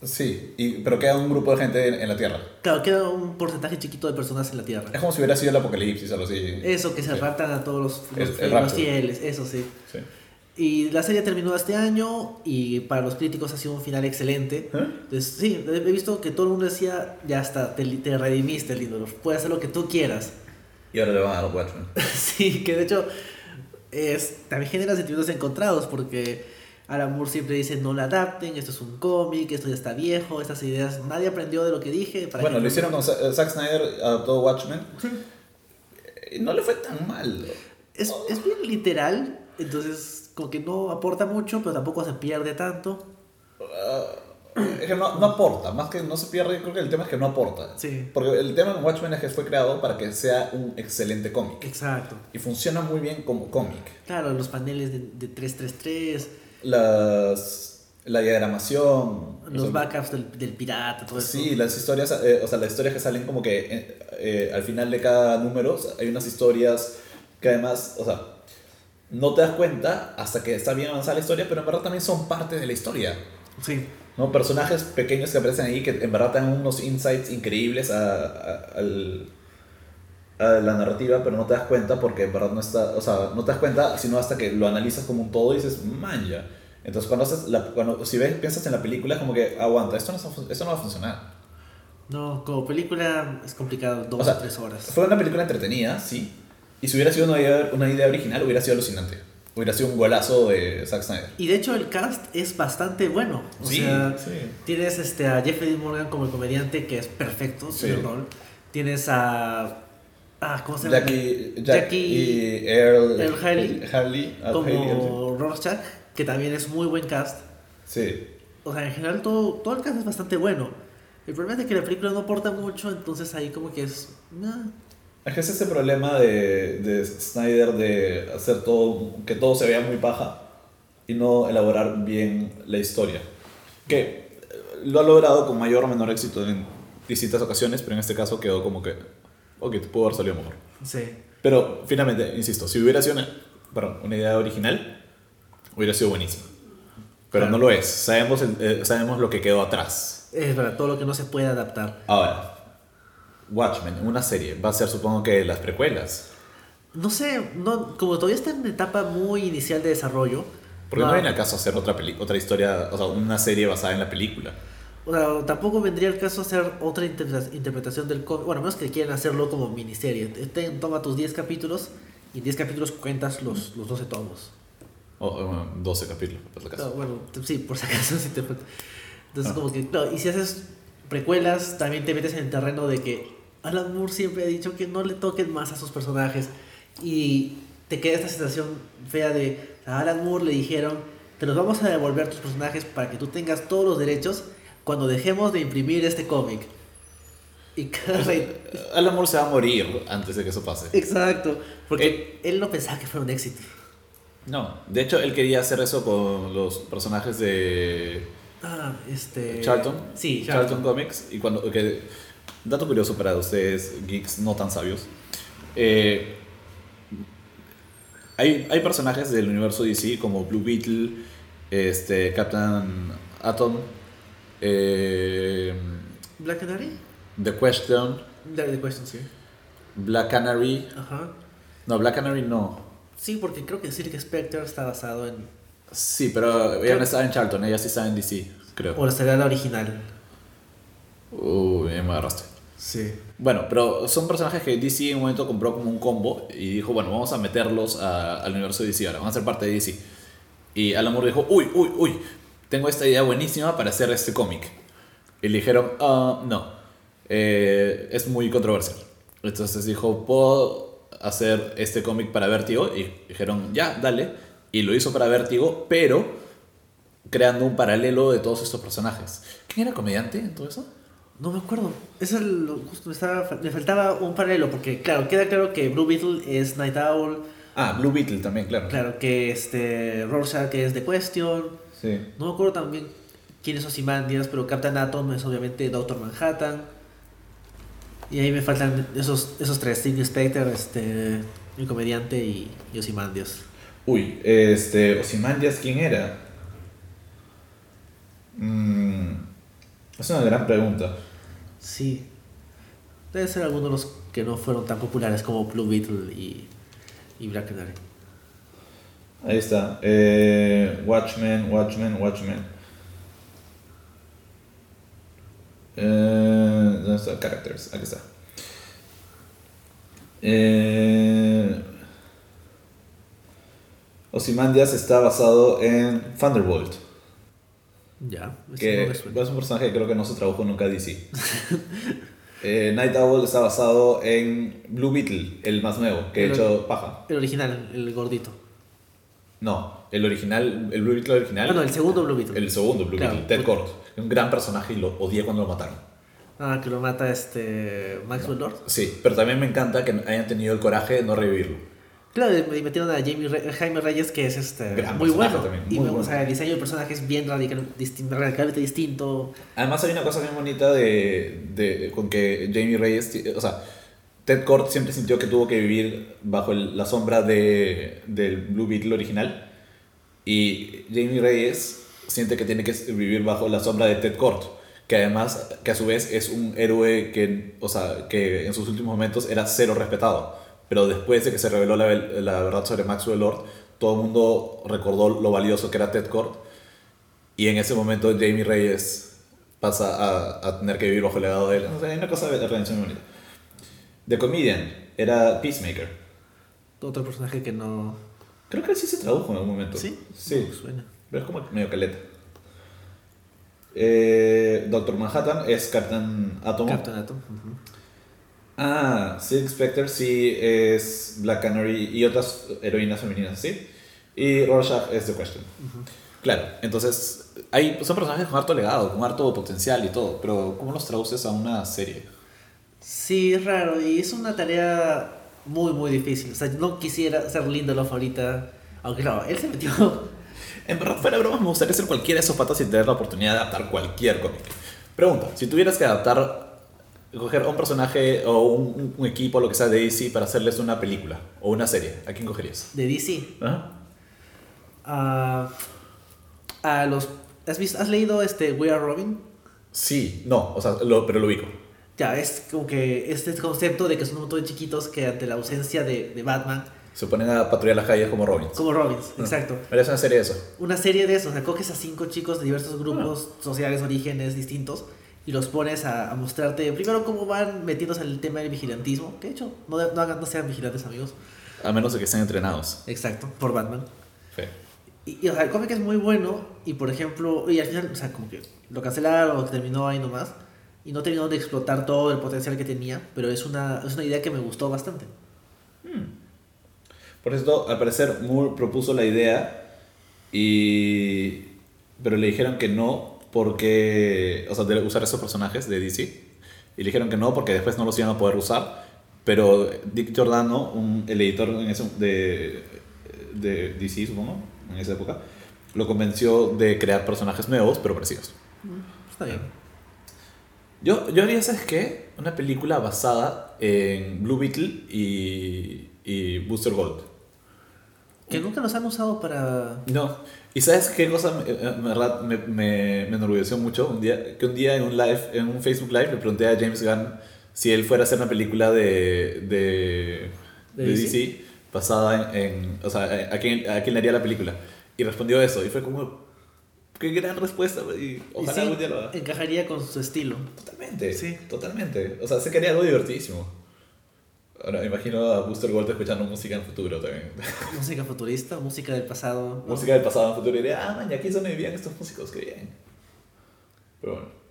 [0.03, 2.37] Sí, y, pero queda un grupo de gente en, en la Tierra.
[2.61, 4.89] Claro, queda un porcentaje chiquito de personas en la Tierra.
[4.91, 6.59] Es como si hubiera sido el apocalipsis o algo así.
[6.63, 7.19] Eso, que se Sí.
[7.19, 9.63] raptan a todos los, los, El- el los fieles, eso sí.
[9.89, 9.99] Sí.
[10.57, 14.69] Y la serie terminó este año y para los críticos ha sido un final excelente.
[14.73, 14.87] ¿Eh?
[15.05, 19.13] Entonces, sí, he visto que todo el mundo decía, ya está, te, te redimiste, Lindelof,
[19.13, 20.33] puedes hacer lo que tú quieras.
[20.93, 21.87] Y ahora le van a dar Watchmen.
[22.15, 23.05] sí, que de hecho
[23.91, 26.45] es, también genera sentimientos encontrados porque
[26.87, 30.41] Alan Moore siempre dice no la adapten, esto es un cómic, esto ya está viejo,
[30.41, 32.27] estas ideas, nadie aprendió de lo que dije.
[32.27, 32.67] ¿para Bueno, lo no?".
[32.67, 34.81] hicieron con eh, Zack Snyder, adaptó Watchmen.
[36.31, 37.45] Y no le fue tan mal.
[37.93, 43.07] Es, es bien literal, entonces como que no aporta mucho, pero tampoco se pierde tanto.
[44.55, 47.09] Es que no, no aporta, más que no se pierde, creo que el tema es
[47.09, 47.77] que no aporta.
[47.77, 48.09] Sí.
[48.13, 51.63] Porque el tema en Watchmen es que fue creado para que sea un excelente cómic.
[51.63, 52.15] Exacto.
[52.33, 53.81] Y funciona muy bien como cómic.
[54.05, 56.27] Claro, los paneles de, de 333,
[56.63, 58.81] Las, la diagramación.
[58.83, 61.29] o los sea, backups del, del pirata, todo eso.
[61.29, 64.63] Sí, las historias, eh, o sea, las historias que salen como que eh, eh, al
[64.63, 66.97] final de cada número o sea, hay unas historias
[67.39, 68.21] que además, o sea,
[69.09, 72.01] no te das cuenta hasta que está bien avanzada la historia, pero en verdad también
[72.01, 73.15] son parte de la historia.
[73.61, 73.85] Sí.
[74.17, 74.31] ¿No?
[74.31, 79.27] Personajes pequeños que aparecen ahí que en verdad dan unos insights increíbles a, a- al-
[80.39, 83.31] a la narrativa, pero no te das cuenta porque en verdad no está, o sea,
[83.35, 86.27] no te das cuenta sino hasta que lo analizas como un todo y dices, man,
[86.27, 86.45] ya.
[86.83, 89.95] Entonces cuando, haces la, cuando si ves, piensas en la película es como que aguanta,
[89.95, 90.17] esto no,
[90.49, 91.33] esto no va a funcionar.
[92.09, 94.83] No, como película es complicado, dos O sea, o tres horas.
[94.93, 96.33] Fue una película entretenida, sí.
[96.81, 99.19] Y si hubiera sido una idea, una idea original, hubiera sido alucinante.
[99.55, 101.29] Hubiera sido un golazo de Zack Snyder.
[101.37, 103.43] Y de hecho el cast es bastante bueno.
[103.61, 104.31] O Sí, sea, sí.
[104.65, 107.87] tienes este, a Jeffrey Dean Morgan como el comediante, que es perfecto Sí.
[107.87, 108.27] el rol.
[108.71, 109.77] Tienes a...
[110.41, 110.99] Ah, ¿cómo se llama?
[110.99, 113.45] Jackie, Jack Jackie y Earl, Earl
[113.93, 114.39] Haley.
[114.51, 115.79] Como Rorschach,
[116.15, 117.39] que también es muy buen cast.
[117.85, 118.27] Sí.
[118.63, 120.71] O sea, en general todo, todo el cast es bastante bueno.
[121.27, 124.09] El problema es que la película no aporta mucho, entonces ahí como que es...
[124.31, 124.65] nah.
[125.25, 129.79] Es que es ese problema de, de Snyder de hacer todo, que todo se vea
[129.81, 130.41] muy paja
[131.07, 133.21] y no elaborar bien la historia.
[133.87, 136.65] Que eh, lo ha logrado con mayor o menor éxito en
[137.07, 138.95] distintas ocasiones, pero en este caso quedó como que,
[139.59, 140.53] ok, pudo haber salido mejor.
[140.83, 141.03] Sí.
[141.41, 143.27] Pero finalmente, insisto, si hubiera sido una,
[143.73, 145.01] perdón, una idea original,
[145.75, 146.43] hubiera sido buenísima.
[147.31, 147.51] Pero Claro.
[147.51, 147.85] no lo es.
[147.85, 150.29] Sabemos, el- eh, sabemos lo que quedó atrás.
[150.33, 152.01] Es verdad, todo lo que no se puede adaptar.
[152.07, 152.52] Ahora,
[153.49, 156.31] Watchmen, una serie, va a ser supongo que las precuelas.
[156.93, 160.45] No sé, no, como todavía está en etapa muy inicial de desarrollo.
[160.89, 163.93] Porque no, viene al caso hacer otra, peli- otra historia, o sea, una serie basada
[163.93, 164.53] en la película.
[165.05, 168.45] O sea, tampoco vendría el caso hacer otra interpreta- interpretación del cómic.
[168.45, 170.27] Bueno, menos que quieran hacerlo como miniserie.
[170.27, 171.89] Te- toma tus 10 capítulos
[172.33, 174.51] y en 10 capítulos cuentas los, los 12 tomos.
[175.19, 176.91] O o, bueno, 12 capítulos, por si No, acaso.
[176.91, 179.55] bueno, t- sí, por si acaso sí te Entonces, Ah.
[179.55, 180.65] como que, claro, y si haces
[181.09, 183.27] precuelas, también te metes en el terreno de que
[183.63, 186.49] Alan Moore siempre ha dicho que no le toquen más a sus personajes.
[187.01, 187.53] Y
[187.87, 188.67] te queda esta sensación
[189.09, 190.97] fea de a Alan Moore le dijeron:
[191.39, 194.43] Te los vamos a devolver tus personajes para que tú tengas todos los derechos
[194.83, 196.61] cuando dejemos de imprimir este cómic.
[197.75, 197.89] Y.
[198.93, 200.95] Alan Moore se va a morir antes de que eso pase.
[200.97, 201.57] Exacto,
[201.89, 203.61] porque él no pensaba que fuera un éxito.
[204.45, 208.27] No, de hecho él quería hacer eso con los personajes de
[208.63, 209.61] Ah, este.
[209.61, 209.95] Charlton.
[210.15, 210.83] Sí, Charlton Charlton.
[210.83, 211.27] Comics.
[211.31, 212.01] Y cuando, que,
[212.63, 215.05] dato curioso para ustedes, geeks no tan sabios.
[215.75, 216.37] Eh,
[218.37, 221.11] hay, hay personajes del universo DC como Blue Beetle,
[221.69, 223.11] este, Captain
[223.41, 223.77] Atom,
[224.61, 225.73] eh,
[226.39, 226.97] Black Canary?
[227.41, 228.21] The Question,
[228.55, 229.19] De, de Question, sí.
[229.95, 231.31] Black Canary, Ajá.
[231.85, 232.79] No, Black Canary no.
[233.17, 235.62] Sí, porque creo que Silk Spectre está basado en.
[235.93, 238.95] Sí, pero ella no estaba en Charlton, ella sí estaba en DC, creo.
[238.97, 240.01] O sería la original.
[241.31, 242.43] Uy, me agarraste.
[242.77, 243.13] Sí.
[243.37, 246.93] Bueno, pero son personajes que DC en un momento compró como un combo y dijo,
[246.93, 249.71] bueno, vamos a meterlos a- al universo de DC ahora, van a ser parte de
[249.73, 249.97] DC.
[250.75, 252.19] Y Alan Moore dijo, uy, uy, uy,
[252.69, 254.69] tengo esta idea buenísima para hacer este cómic.
[255.41, 256.67] Y le dijeron, ah, no,
[257.29, 258.97] eh, es muy controversial.
[259.43, 262.89] Entonces dijo, ¿puedo hacer este cómic para Vértigo?
[262.95, 264.31] Y dijeron, ya, dale.
[264.73, 266.25] Y lo hizo para Vértigo, pero
[267.29, 269.43] creando un paralelo de todos estos personajes.
[269.67, 270.85] ¿Quién era comediante en todo eso?
[271.39, 271.91] No me acuerdo.
[272.19, 275.87] Eso es lo- justo me, estaba, me faltaba un paralelo, porque claro, queda claro que
[275.89, 277.37] Blue Beetle es Night Owl,
[277.75, 278.87] Ah, Blue Beetle también, claro.
[278.87, 281.69] claro que este Rorschach es The Question.
[281.99, 282.19] Sí.
[282.37, 283.07] No me acuerdo también
[283.63, 286.83] quién es Ozymandias, pero Captain Atom es obviamente Doctor Manhattan.
[288.29, 291.39] Y ahí me faltan esos, esos tres, Steve Spectre, este,
[291.77, 293.61] el comediante y, Ozymandias.
[294.05, 296.37] Uy, este, Ozymandias, ¿quién era?
[298.57, 299.31] Mm,
[300.19, 301.15] es una gran pregunta.
[301.79, 302.25] Sí.
[303.31, 306.67] Debe ser alguno de los que no fueron tan populares como Blue Beetle y,
[307.39, 307.93] y Black Canary.
[309.45, 309.99] Ahí está.
[310.01, 312.65] Eh, Watchmen, Watchmen, Watchmen.
[315.95, 317.39] Eh, ¿Dónde está?
[317.39, 317.93] Characters.
[317.93, 318.17] Aquí está.
[320.41, 321.81] Eh,
[324.35, 326.91] Ozymandias está basado en Thunderbolt.
[328.27, 331.29] Ya, Que no es un personaje que creo que no se tradujo nunca DC.
[332.63, 336.87] eh, Night Owl está basado en Blue Beetle, el más nuevo, que ha Pero- hecho
[336.87, 337.25] paja.
[337.29, 338.49] El original, el gordito.
[339.59, 341.69] No, el original, el Blue Beetle original.
[341.69, 342.57] Ah, no, el segundo Blue Beetle.
[342.57, 343.91] El segundo Blue Claro, Beetle, Ted porque- Kord.
[344.17, 345.95] Un gran personaje y lo odié cuando lo mataron.
[346.59, 348.75] Ah, que lo mata este Maxwell Lord.
[348.85, 351.77] Sí, pero también me encanta que hayan tenido el coraje de no revivirlo.
[352.33, 355.59] Claro, y metieron a Jamie Re- Jaime Reyes, que es este Gran muy bueno.
[355.59, 356.23] también, y o bueno.
[356.23, 359.53] sea, el diseño del personaje es bien radical, distin- radicalmente distinto.
[359.75, 363.83] Además hay una cosa bien bonita de, de- con que Jamie Reyes, o sea,
[364.45, 368.87] Ted Kord siempre sintió que tuvo que vivir bajo el- la sombra de, del Blue
[368.87, 369.69] Beetle original
[370.45, 374.63] y Jamie Reyes siente que tiene que vivir bajo la sombra de Ted Kord,
[375.07, 378.87] que además, que a su vez es un héroe que, o sea, que en sus
[378.89, 380.62] últimos momentos era cero respetado,
[380.93, 383.63] pero después de que se reveló la, la verdad sobre Maxwell Lord,
[383.97, 386.49] todo el mundo recordó lo valioso que era Ted Kord
[387.57, 389.39] y en ese momento Jamie Reyes
[389.79, 391.85] pasa a, a tener que vivir bajo el legado de él.
[391.87, 393.25] O sea, hay una cosa de redención muy bonita.
[394.29, 396.09] The Comedian era Peacemaker.
[397.01, 398.15] Otro personaje que no.
[398.69, 399.97] Creo que sí se tradujo en algún momento.
[399.97, 400.19] ¿Sí?
[400.37, 400.67] Sí.
[400.69, 401.05] No suena.
[401.31, 402.19] Pero es como medio caleta.
[403.95, 406.87] Eh, Doctor Manhattan es Captain Atom.
[406.87, 407.37] Captain Atom.
[407.37, 407.93] ujú.
[408.77, 413.87] Ah, Silk Spectre sí es Black Canary y otras heroínas femeninas, ¿sí?
[414.35, 415.63] Y Rorschach es The Question.
[416.41, 420.91] Claro, entonces hay, son personajes con harto legado, con harto potencial y todo, pero ¿cómo
[420.91, 422.23] los traduces a una serie?
[422.99, 423.99] Sí, es raro.
[424.01, 425.31] Y es una tarea
[425.65, 426.53] muy, muy difícil.
[426.53, 428.71] O sea, no quisiera ser Lindelof ahorita.
[429.03, 429.91] Aunque claro, él se metió.
[430.85, 433.13] En verdad, fuera de bromas, me gustaría ser cualquiera de esos patas y tener la
[433.13, 434.59] oportunidad de adaptar cualquier cómic.
[435.15, 436.62] Pregunta, si tuvieras que adaptar,
[437.37, 440.99] coger un personaje o un, un equipo, lo que sea, de DC para hacerles una
[440.99, 442.91] película o una serie, ¿a quién cogerías?
[442.93, 443.43] de DC.
[443.61, 443.91] Ajá.
[445.05, 445.69] a
[446.83, 447.29] a los.
[447.65, 449.39] ¿Has, visto, ¿Has leído este We Are Robin?
[449.91, 451.65] Sí, no, o sea, lo- pero lo ubico.
[452.17, 455.47] Ya, es como que este concepto de que son un montón de chiquitos que ante
[455.47, 458.73] la ausencia de, de Batman, Se ponen a patrullar las calles como Robins.
[458.75, 459.41] como Robins, Ah.
[459.41, 459.77] exacto.
[459.89, 460.55] Merece una serie de eso.
[460.79, 464.55] Una serie de esos, o sea, coges a cinco chicos de diversos grupos sociales, orígenes
[464.55, 465.05] distintos,
[465.45, 469.39] y los pones a, a mostrarte primero cómo van metiéndose en el tema del vigilantismo,
[469.39, 471.33] que de hecho, no, no, hagan- no sean vigilantes amigos,
[471.83, 473.03] A menos de que estén entrenados.
[473.07, 474.05] exacto, por Batman.
[474.55, 474.69] Fe.
[475.25, 478.09] Y, y, o sea, el cómic es muy bueno, y por ejemplo, y al final,
[478.11, 480.53] o sea, como que lo cancelaron, terminó ahí nomás,
[481.05, 484.23] y no terminó de explotar todo el potencial que tenía, pero es una, es una
[484.23, 485.25] idea que me gustó bastante.
[487.43, 489.97] Por eso, al parecer, Moore propuso la idea
[490.51, 491.65] y...
[492.23, 494.67] Pero le dijeron que no porque...
[494.69, 496.21] O sea, de usar esos personajes de DC.
[496.97, 499.05] Y le dijeron que no porque después no los iban a poder usar.
[499.45, 502.83] Pero Dick Giordano, un- el editor en ese- de,
[503.53, 504.57] de DC, supongo,
[504.91, 505.39] en esa época,
[505.95, 508.53] lo convenció de crear personajes nuevos, pero parecidos.
[509.31, 509.59] Está bien.
[511.01, 512.29] Yo, yo haría, ¿sabes qué?
[512.37, 517.21] Una película basada en Blue Beetle y, y Booster Gold.
[518.49, 520.01] Que nunca los han usado para...
[520.07, 520.37] No.
[520.75, 524.07] ¿Y sabes qué cosa me, eh, en verdad me, me, me enorgulleció mucho?
[524.07, 526.75] Un día, que un día en un live, en un Facebook Live, le pregunté a
[526.79, 527.27] James Gunn
[527.73, 530.49] si él fuera a hacer una película de, de,
[530.95, 531.21] ¿De de DC?
[531.23, 531.61] DC,
[531.91, 534.75] basada en, en- o sea, a quién, a quién le haría la película.
[535.17, 536.43] Y respondió eso, y fue como,
[537.19, 539.31] qué gran respuesta, y Y ojalá sí, algún día lo haga.
[539.33, 540.55] encajaría con su estilo.
[540.75, 541.55] Totalmente, Sí.
[541.69, 542.39] totalmente.
[542.41, 543.82] O sea, sé que haría algo divertidísimo.
[544.83, 547.51] Ahora me imagino a Booster Gold escuchando música en futuro también.
[547.95, 549.75] Música futurista, música del pasado.
[549.87, 549.93] ¿no?
[549.93, 552.11] música del pasado en futuro y diría, ah, man, y aquí es donde vivían estos
[552.19, 552.89] músicos, qué bien.
[554.19, 554.63] Pero bueno.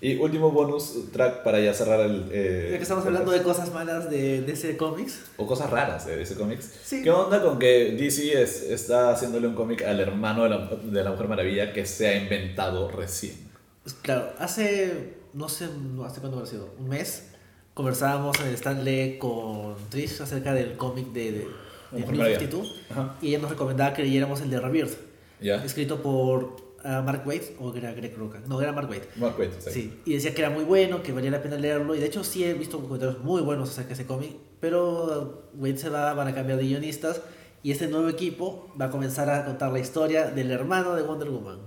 [0.00, 2.28] Y último bonus track para ya cerrar el...
[2.32, 5.20] eh, Ya que estamos hablando de cosas malas de, ese cómics.
[5.36, 6.68] O cosas raras de ese cómics.
[6.84, 7.04] Sí.
[7.04, 11.04] ¿Qué onda con que DC es- está haciéndole un cómic al hermano de la, de
[11.04, 13.36] la Mujer Maravilla que se ha inventado recién?
[13.84, 16.74] Pues, claro, hace, no sé, no, ¿hace cuándo habrá sido?
[16.80, 17.28] Un mes,
[17.74, 21.46] conversábamos en el Stanley con Trish acerca del cómic de, de, de
[21.92, 22.38] New Maravilla.
[22.38, 23.16] 52 Ajá.
[23.22, 24.98] y ella nos recomendaba que leyéramos el de Rebirth,
[25.40, 28.40] escrito por ah, Mark Waid o era Greg Rucka.
[28.46, 29.02] No, era Mark Waid.
[29.16, 29.70] Mark Waid, sí.
[29.70, 31.94] Sí, y decía que era muy bueno, que valía la pena leerlo.
[31.94, 34.32] Y de hecho, sí he visto comentarios muy buenos acerca de ese cómic.
[34.60, 37.20] Pero Wade se va, van a cambiar de guionistas.
[37.64, 41.30] Y este nuevo equipo va a comenzar a contar la historia del hermano de Wonder
[41.30, 41.58] Woman,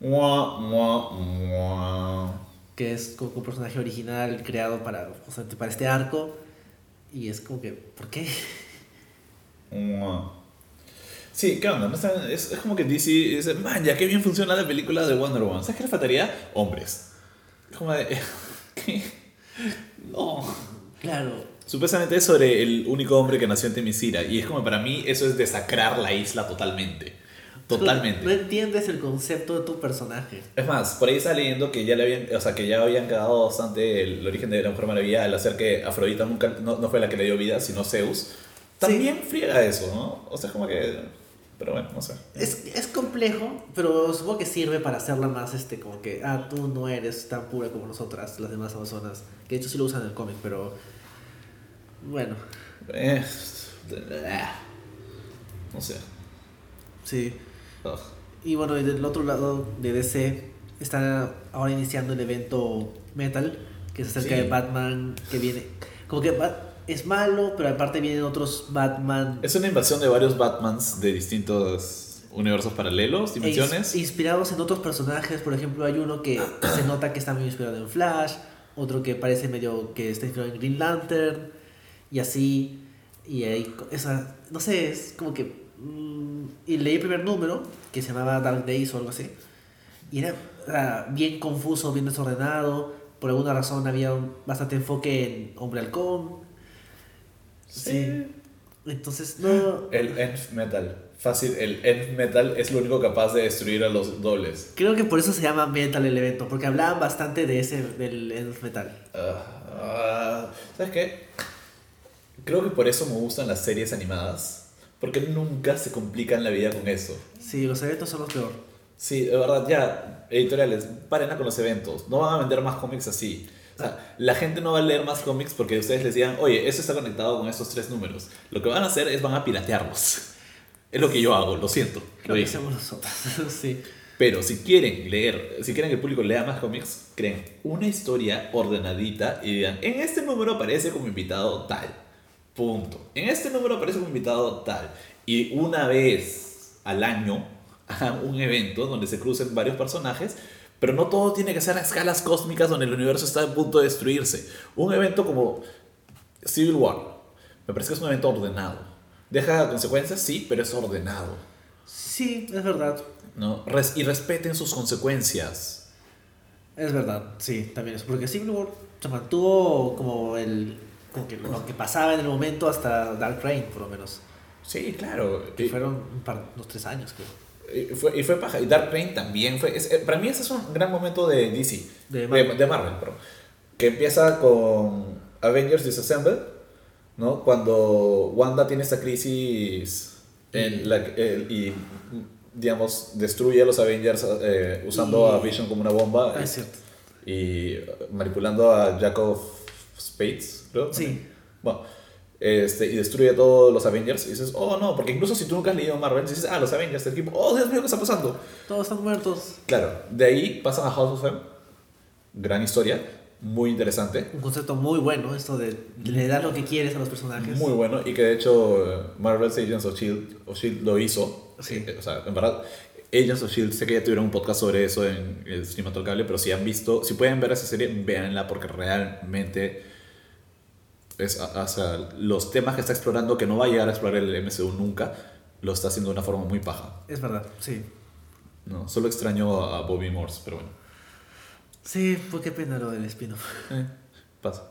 [0.00, 2.40] Mua, mua, mua.
[2.74, 6.36] Que es como un personaje original creado para, justamente para este arco.
[7.12, 8.26] Y es como que, ¿por qué?
[11.32, 11.88] Sí, ¿qué onda?
[11.88, 15.14] No es, es como que DC dice, man, ya qué bien funciona la película de
[15.14, 15.62] Wonder Woman.
[15.62, 16.50] ¿Sabes qué le faltaría?
[16.54, 17.12] Hombres.
[17.70, 18.06] Es Como de,
[18.74, 19.02] ¿qué?
[20.10, 20.42] No.
[21.00, 24.22] Claro, Supuestamente es sobre el único hombre que nació en Temisira.
[24.22, 27.14] Y es como para mí eso es desacrar la isla totalmente.
[27.68, 28.24] Totalmente.
[28.24, 30.42] No entiendes el concepto de tu personaje.
[30.56, 33.08] Es más, por ahí está leyendo que ya le habían, o sea, que ya habían
[33.08, 36.90] quedado bastante el, origen de la Mujer Maravilla al hacer que Afrodita nunca no, no
[36.90, 38.32] fue la que le dio vida, sino Zeus.
[38.78, 40.28] También friega eso, ¿no?
[40.28, 40.98] O sea, es como que
[41.62, 42.14] pero bueno, no sé.
[42.34, 46.66] Es, es complejo, pero supongo que sirve para hacerla más, este, como que, ah, tú
[46.66, 49.22] no eres tan pura como nosotras, las demás amazonas.
[49.46, 50.74] Que de hecho sí lo usan en el cómic, pero.
[52.04, 52.34] Bueno,
[52.88, 53.24] Eh,
[55.72, 55.98] no sé.
[57.04, 57.32] sí.
[57.84, 57.98] Ugh.
[58.44, 63.58] Y bueno, y del otro lado de DC, está ahora iniciando el evento Metal,
[63.94, 64.42] que es acerca Sí.
[64.42, 65.64] de Batman, que viene.
[66.08, 66.36] Como que
[66.88, 69.38] es malo, pero aparte vienen otros Batman.
[69.42, 73.94] Es una invasión de varios Batmans de distintos universos paralelos, dimensiones.
[73.94, 76.40] E ins- inspirados en otros personajes, por ejemplo, hay uno que
[76.74, 78.32] se nota que está muy inspirado en Flash,
[78.74, 81.50] otro que parece medio que está inspirado en Green Lantern,
[82.10, 82.80] y así.
[83.26, 85.62] Y ahí, esa, no sé, es como que.
[85.78, 86.31] mm,
[86.66, 89.30] y leí el primer número, que se llamaba Dark Days o algo así,
[90.10, 90.34] y era,
[90.68, 92.94] era bien confuso, bien desordenado.
[93.18, 96.40] Por alguna razón había un- bastante enfoque en Hombre Halcón.
[97.68, 98.26] Sí.
[98.84, 99.90] Entonces, no.
[99.92, 100.96] El End Metal.
[101.18, 104.72] Fácil, el End Metal es lo único capaz de destruir a los dobles.
[104.74, 108.32] Creo que por eso se llama Metal el evento, porque hablaban bastante de ese, del
[108.32, 108.90] End Metal.
[109.14, 109.44] Ah,
[109.80, 111.26] ah, ¿Sabes qué?
[112.44, 114.61] Creo que por eso me gustan las series animadas.
[115.02, 117.18] Porque nunca se complican la vida con eso.
[117.40, 118.52] Sí, los eventos son los peor.
[118.96, 122.08] Sí, de verdad, ya, editoriales, paren con los eventos.
[122.08, 123.48] No van a vender más cómics así.
[123.74, 126.68] O sea, la gente no va a leer más cómics porque ustedes les digan, oye,
[126.68, 128.28] eso está conectado con estos tres números.
[128.52, 130.34] Lo que van a hacer es van a piratearlos.
[130.92, 132.00] Es lo que yo hago, lo siento.
[132.26, 133.12] Lo Lo hacemos nosotros.
[133.48, 133.82] sí.
[134.18, 138.50] Pero si quieren leer, si quieren que el público lea más cómics, creen una historia
[138.52, 142.01] ordenadita y digan, en este número aparece como invitado tal.
[142.54, 143.00] Punto.
[143.14, 144.90] En este número aparece como invitado tal.
[145.26, 147.46] Y una vez al año
[147.88, 150.36] hagan un evento donde se crucen varios personajes,
[150.80, 153.78] pero no todo tiene que ser a escalas cósmicas donde el universo está a punto
[153.78, 154.48] de destruirse.
[154.76, 155.62] Un evento como
[156.44, 156.96] Civil War,
[157.66, 158.80] me parece que es un evento ordenado.
[159.30, 161.36] Deja consecuencias, sí, pero es ordenado.
[161.86, 163.00] Sí, es verdad.
[163.36, 163.62] ¿no?
[163.64, 165.88] Res- y respeten sus consecuencias.
[166.76, 168.02] Es verdad, sí, también es.
[168.02, 168.68] Porque Civil War
[169.00, 170.78] se mantuvo como el.
[171.12, 174.20] Como que lo que pasaba en el momento hasta Dark Reign, por lo menos.
[174.64, 175.54] Sí, claro.
[175.56, 177.28] Que Y, fueron un par, unos tres años, creo.
[177.74, 178.60] y fue, y fue paja.
[178.60, 179.76] Y Dark Reign también fue.
[179.76, 181.86] es- eh, para mí, ese es un gran momento de DC.
[182.08, 182.58] De De, Marvel.
[182.58, 183.16] de Marvel, perdón.
[183.76, 186.38] Que empieza con Avengers Disassemble,
[187.16, 187.42] ¿no?
[187.44, 190.18] Cuando Wanda tiene esta crisis
[190.52, 191.72] en la, que- eh, y,
[192.54, 196.34] digamos, destruye a los Avengers eh, usando Y- a Vision como una bomba.
[196.36, 196.78] Ah, es cierto.
[197.26, 197.76] y
[198.12, 199.40] manipulando a Jack of
[199.98, 200.92] Spades, creo.
[200.92, 201.26] Sí.
[201.62, 201.82] Bueno,
[202.40, 204.26] este, y destruye todos los Avengers.
[204.26, 206.72] Y dices, oh no, porque incluso si tú nunca has leído Marvel, dices, ah, los
[206.72, 208.38] Avengers, el equipo, oh Dios mío, ¿qué está pasando?
[208.66, 209.56] Todos están muertos.
[209.66, 211.38] Claro, de ahí pasan a House of M.
[212.34, 213.00] Gran historia,
[213.40, 217.08] muy interesante, Un concepto muy bueno, esto de le dar lo que quieres a los
[217.08, 217.56] personajes.
[217.58, 218.00] muy bueno.
[218.04, 221.54] Y que de hecho, Marvel's Agents of Shield, o Shield lo hizo.
[221.60, 221.84] Sí.
[221.86, 222.62] Eh, O sea, en verdad,
[223.12, 226.38] Agents of Shield, sé que ya tuvieron un podcast sobre eso en el Cinematográfico, pero
[226.38, 229.82] si han visto, si pueden ver esa serie, véanla porque realmente
[231.18, 234.22] Es, o sea, los temas que está explorando, que no va a llegar a explorar
[234.22, 235.14] el MCU nunca,
[235.60, 237.02] lo está haciendo de una forma muy paja.
[237.08, 237.82] Es verdad, sí.
[238.66, 240.70] No, solo extraño a Bobby Morse, pero bueno.
[241.82, 243.44] Sí, pues qué pena lo del spin-off.
[243.72, 243.86] Eh,
[244.40, 244.70] pasa.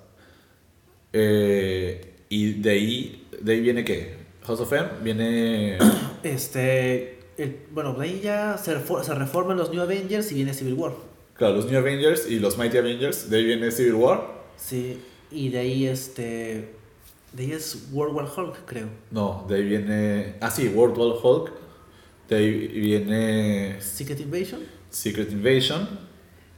[1.14, 4.16] Eh, y de ahí, de ahí viene qué?
[4.46, 5.78] House of M, viene...
[6.24, 10.54] Este, el- bueno, de ahí ya se, refor- se reforman los New Avengers y viene
[10.54, 10.94] Civil War.
[11.36, 14.42] Claro, los New Avengers y los Mighty Avengers, de ahí viene Civil War.
[14.56, 16.74] Sí, y de ahí este,
[17.34, 18.88] de ahí es World War Hulk, creo.
[19.12, 20.36] No, de ahí viene...
[20.42, 21.52] Ah, sí, World War Hulk.
[22.30, 24.62] De ahí viene Secret Invasion.
[24.90, 25.88] Secret Invasion.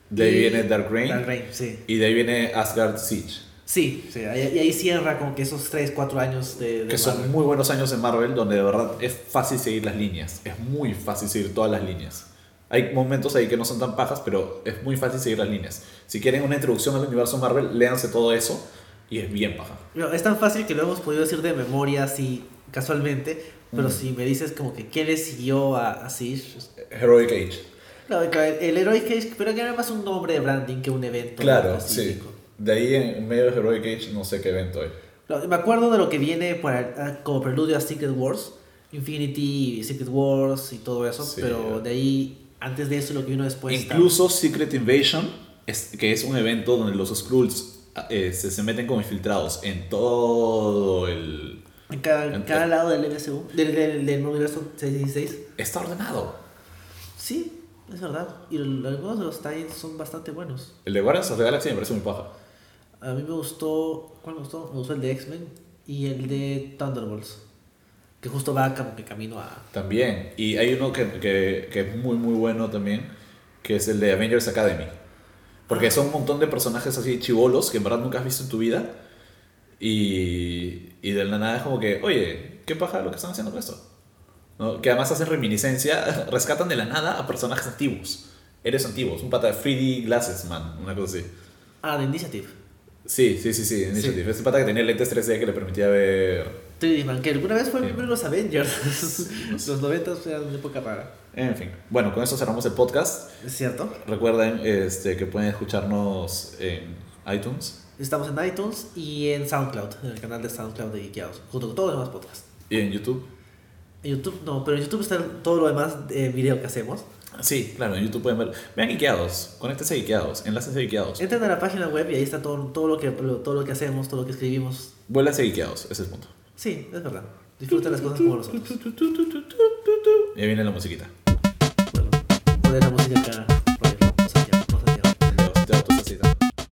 [0.09, 1.09] De ahí Y- viene Dark Reign.
[1.09, 1.79] Dark Reign, sí.
[1.87, 3.41] Y de ahí viene Asgard Siege.
[3.65, 4.25] Sí, sí, y
[4.59, 6.83] ahí cierra como que esos 3, 4 años de...
[6.83, 7.31] de Que son Marvel.
[7.31, 10.41] muy buenos años en Marvel donde de verdad es fácil seguir las líneas.
[10.43, 12.27] Es muy fácil seguir todas las líneas.
[12.73, 15.83] Hay momentos ahí que no son tan pajas, pero es muy fácil seguir las líneas.
[16.07, 18.65] Si quieren una introducción al universo Marvel, léanse todo eso
[19.09, 19.77] y es bien paja.
[19.93, 23.91] No, es tan fácil que lo hemos podido decir de memoria así casualmente, pero Mm.
[23.91, 26.57] si me dices como que quién le siguió a, a Siege...
[26.89, 27.59] Heroic Age.
[28.07, 31.03] Claro, claro, el Heroic Age, pero que era más un nombre de branding que un
[31.03, 32.19] evento Claro, sí.
[32.57, 34.89] De ahí en medio de Heroic Age no sé qué evento hay.
[35.27, 38.53] Claro, me acuerdo de lo que viene para, ah, como preludio a Secret Wars,
[38.91, 41.41] Infinity, Secret Wars y todo eso, Sí.
[41.41, 43.79] pero de ahí, antes de eso, lo que vino después...
[43.83, 45.29] Incluso Secret Invasion,
[45.67, 49.89] es, que es un evento donde los Skrulls eh, se, se meten como infiltrados en
[49.89, 51.63] todo el...
[51.89, 55.41] En cada, en- cada lado del MSU, del, del, del universo 616.
[55.57, 56.35] Está ordenado.
[57.17, 57.61] Sí,
[57.93, 58.27] es verdad.
[58.49, 60.73] Y algunos de los tie son bastante buenos.
[60.85, 62.29] El de Guardians of the Galaxy me parece muy paja.
[63.01, 64.15] A mí me gustó.
[64.23, 64.69] ¿Cuál me gustó?
[64.71, 65.47] Me gustó el de X-Men
[65.85, 67.42] y el de Thunderbolts.
[68.23, 69.65] Que justo va como que camino a.
[69.73, 70.31] También.
[70.37, 73.05] Y hay uno que, que, que es muy, muy bueno también,
[73.61, 74.85] que es el de Avengers Academy.
[75.67, 78.49] Porque son un montón de personajes así chivolos que en verdad nunca has visto en
[78.49, 78.91] tu vida.
[79.77, 83.51] Y, y de la nada es como que, oye, ¿qué paja lo que están haciendo
[83.51, 83.91] con esto?
[84.57, 84.81] ¿No?
[84.81, 88.29] Que además hacen reminiscencia, rescatan de la nada a personajes antiguos.
[88.63, 91.27] Eres antiguos, un pata de 3D Glasses Man, una cosa así.
[91.81, 92.47] Ah, de Initiative.
[93.05, 94.31] Sí, sí, sí, sí, Initiative.
[94.31, 97.69] Ese pata que tenía lentes 3D que le permitía ver 3D Man, que alguna vez
[97.69, 97.91] fue el Sí.
[97.93, 99.27] primero los Avengers.
[99.67, 101.15] los 90 eran una época rara.
[101.35, 103.31] En fin, bueno, con eso cerramos el podcast.
[103.45, 103.91] ¿Es cierto?
[104.07, 106.95] Recuerden este, que pueden escucharnos en
[107.33, 111.67] iTunes Estamos en iTunes y en SoundCloud, en el canal de SoundCloud de Geekeados, junto
[111.67, 112.45] con todos los demás podcasts.
[112.69, 113.23] y en YouTube.
[114.03, 117.05] En YouTube no, pero en YouTube está todo lo demás de video que hacemos.
[117.39, 118.51] Sí, claro, en YouTube pueden ver.
[118.75, 121.21] Vean Ikeados, conéctense a Ikeados, enlaces a Ikeados.
[121.21, 123.71] Entren a la página web y ahí está todo, todo, lo que, todo lo que
[123.71, 124.93] hacemos, todo lo que escribimos.
[125.07, 126.27] Vuélvanse a Ikeados, ese es el punto.
[126.63, 127.23] Sí, es verdad.
[127.59, 128.63] Disfruten las cosas como nosotros.
[130.37, 131.09] Y ahí viene la musiquita.
[131.91, 132.09] Bueno,
[132.61, 133.62] poner la música acá.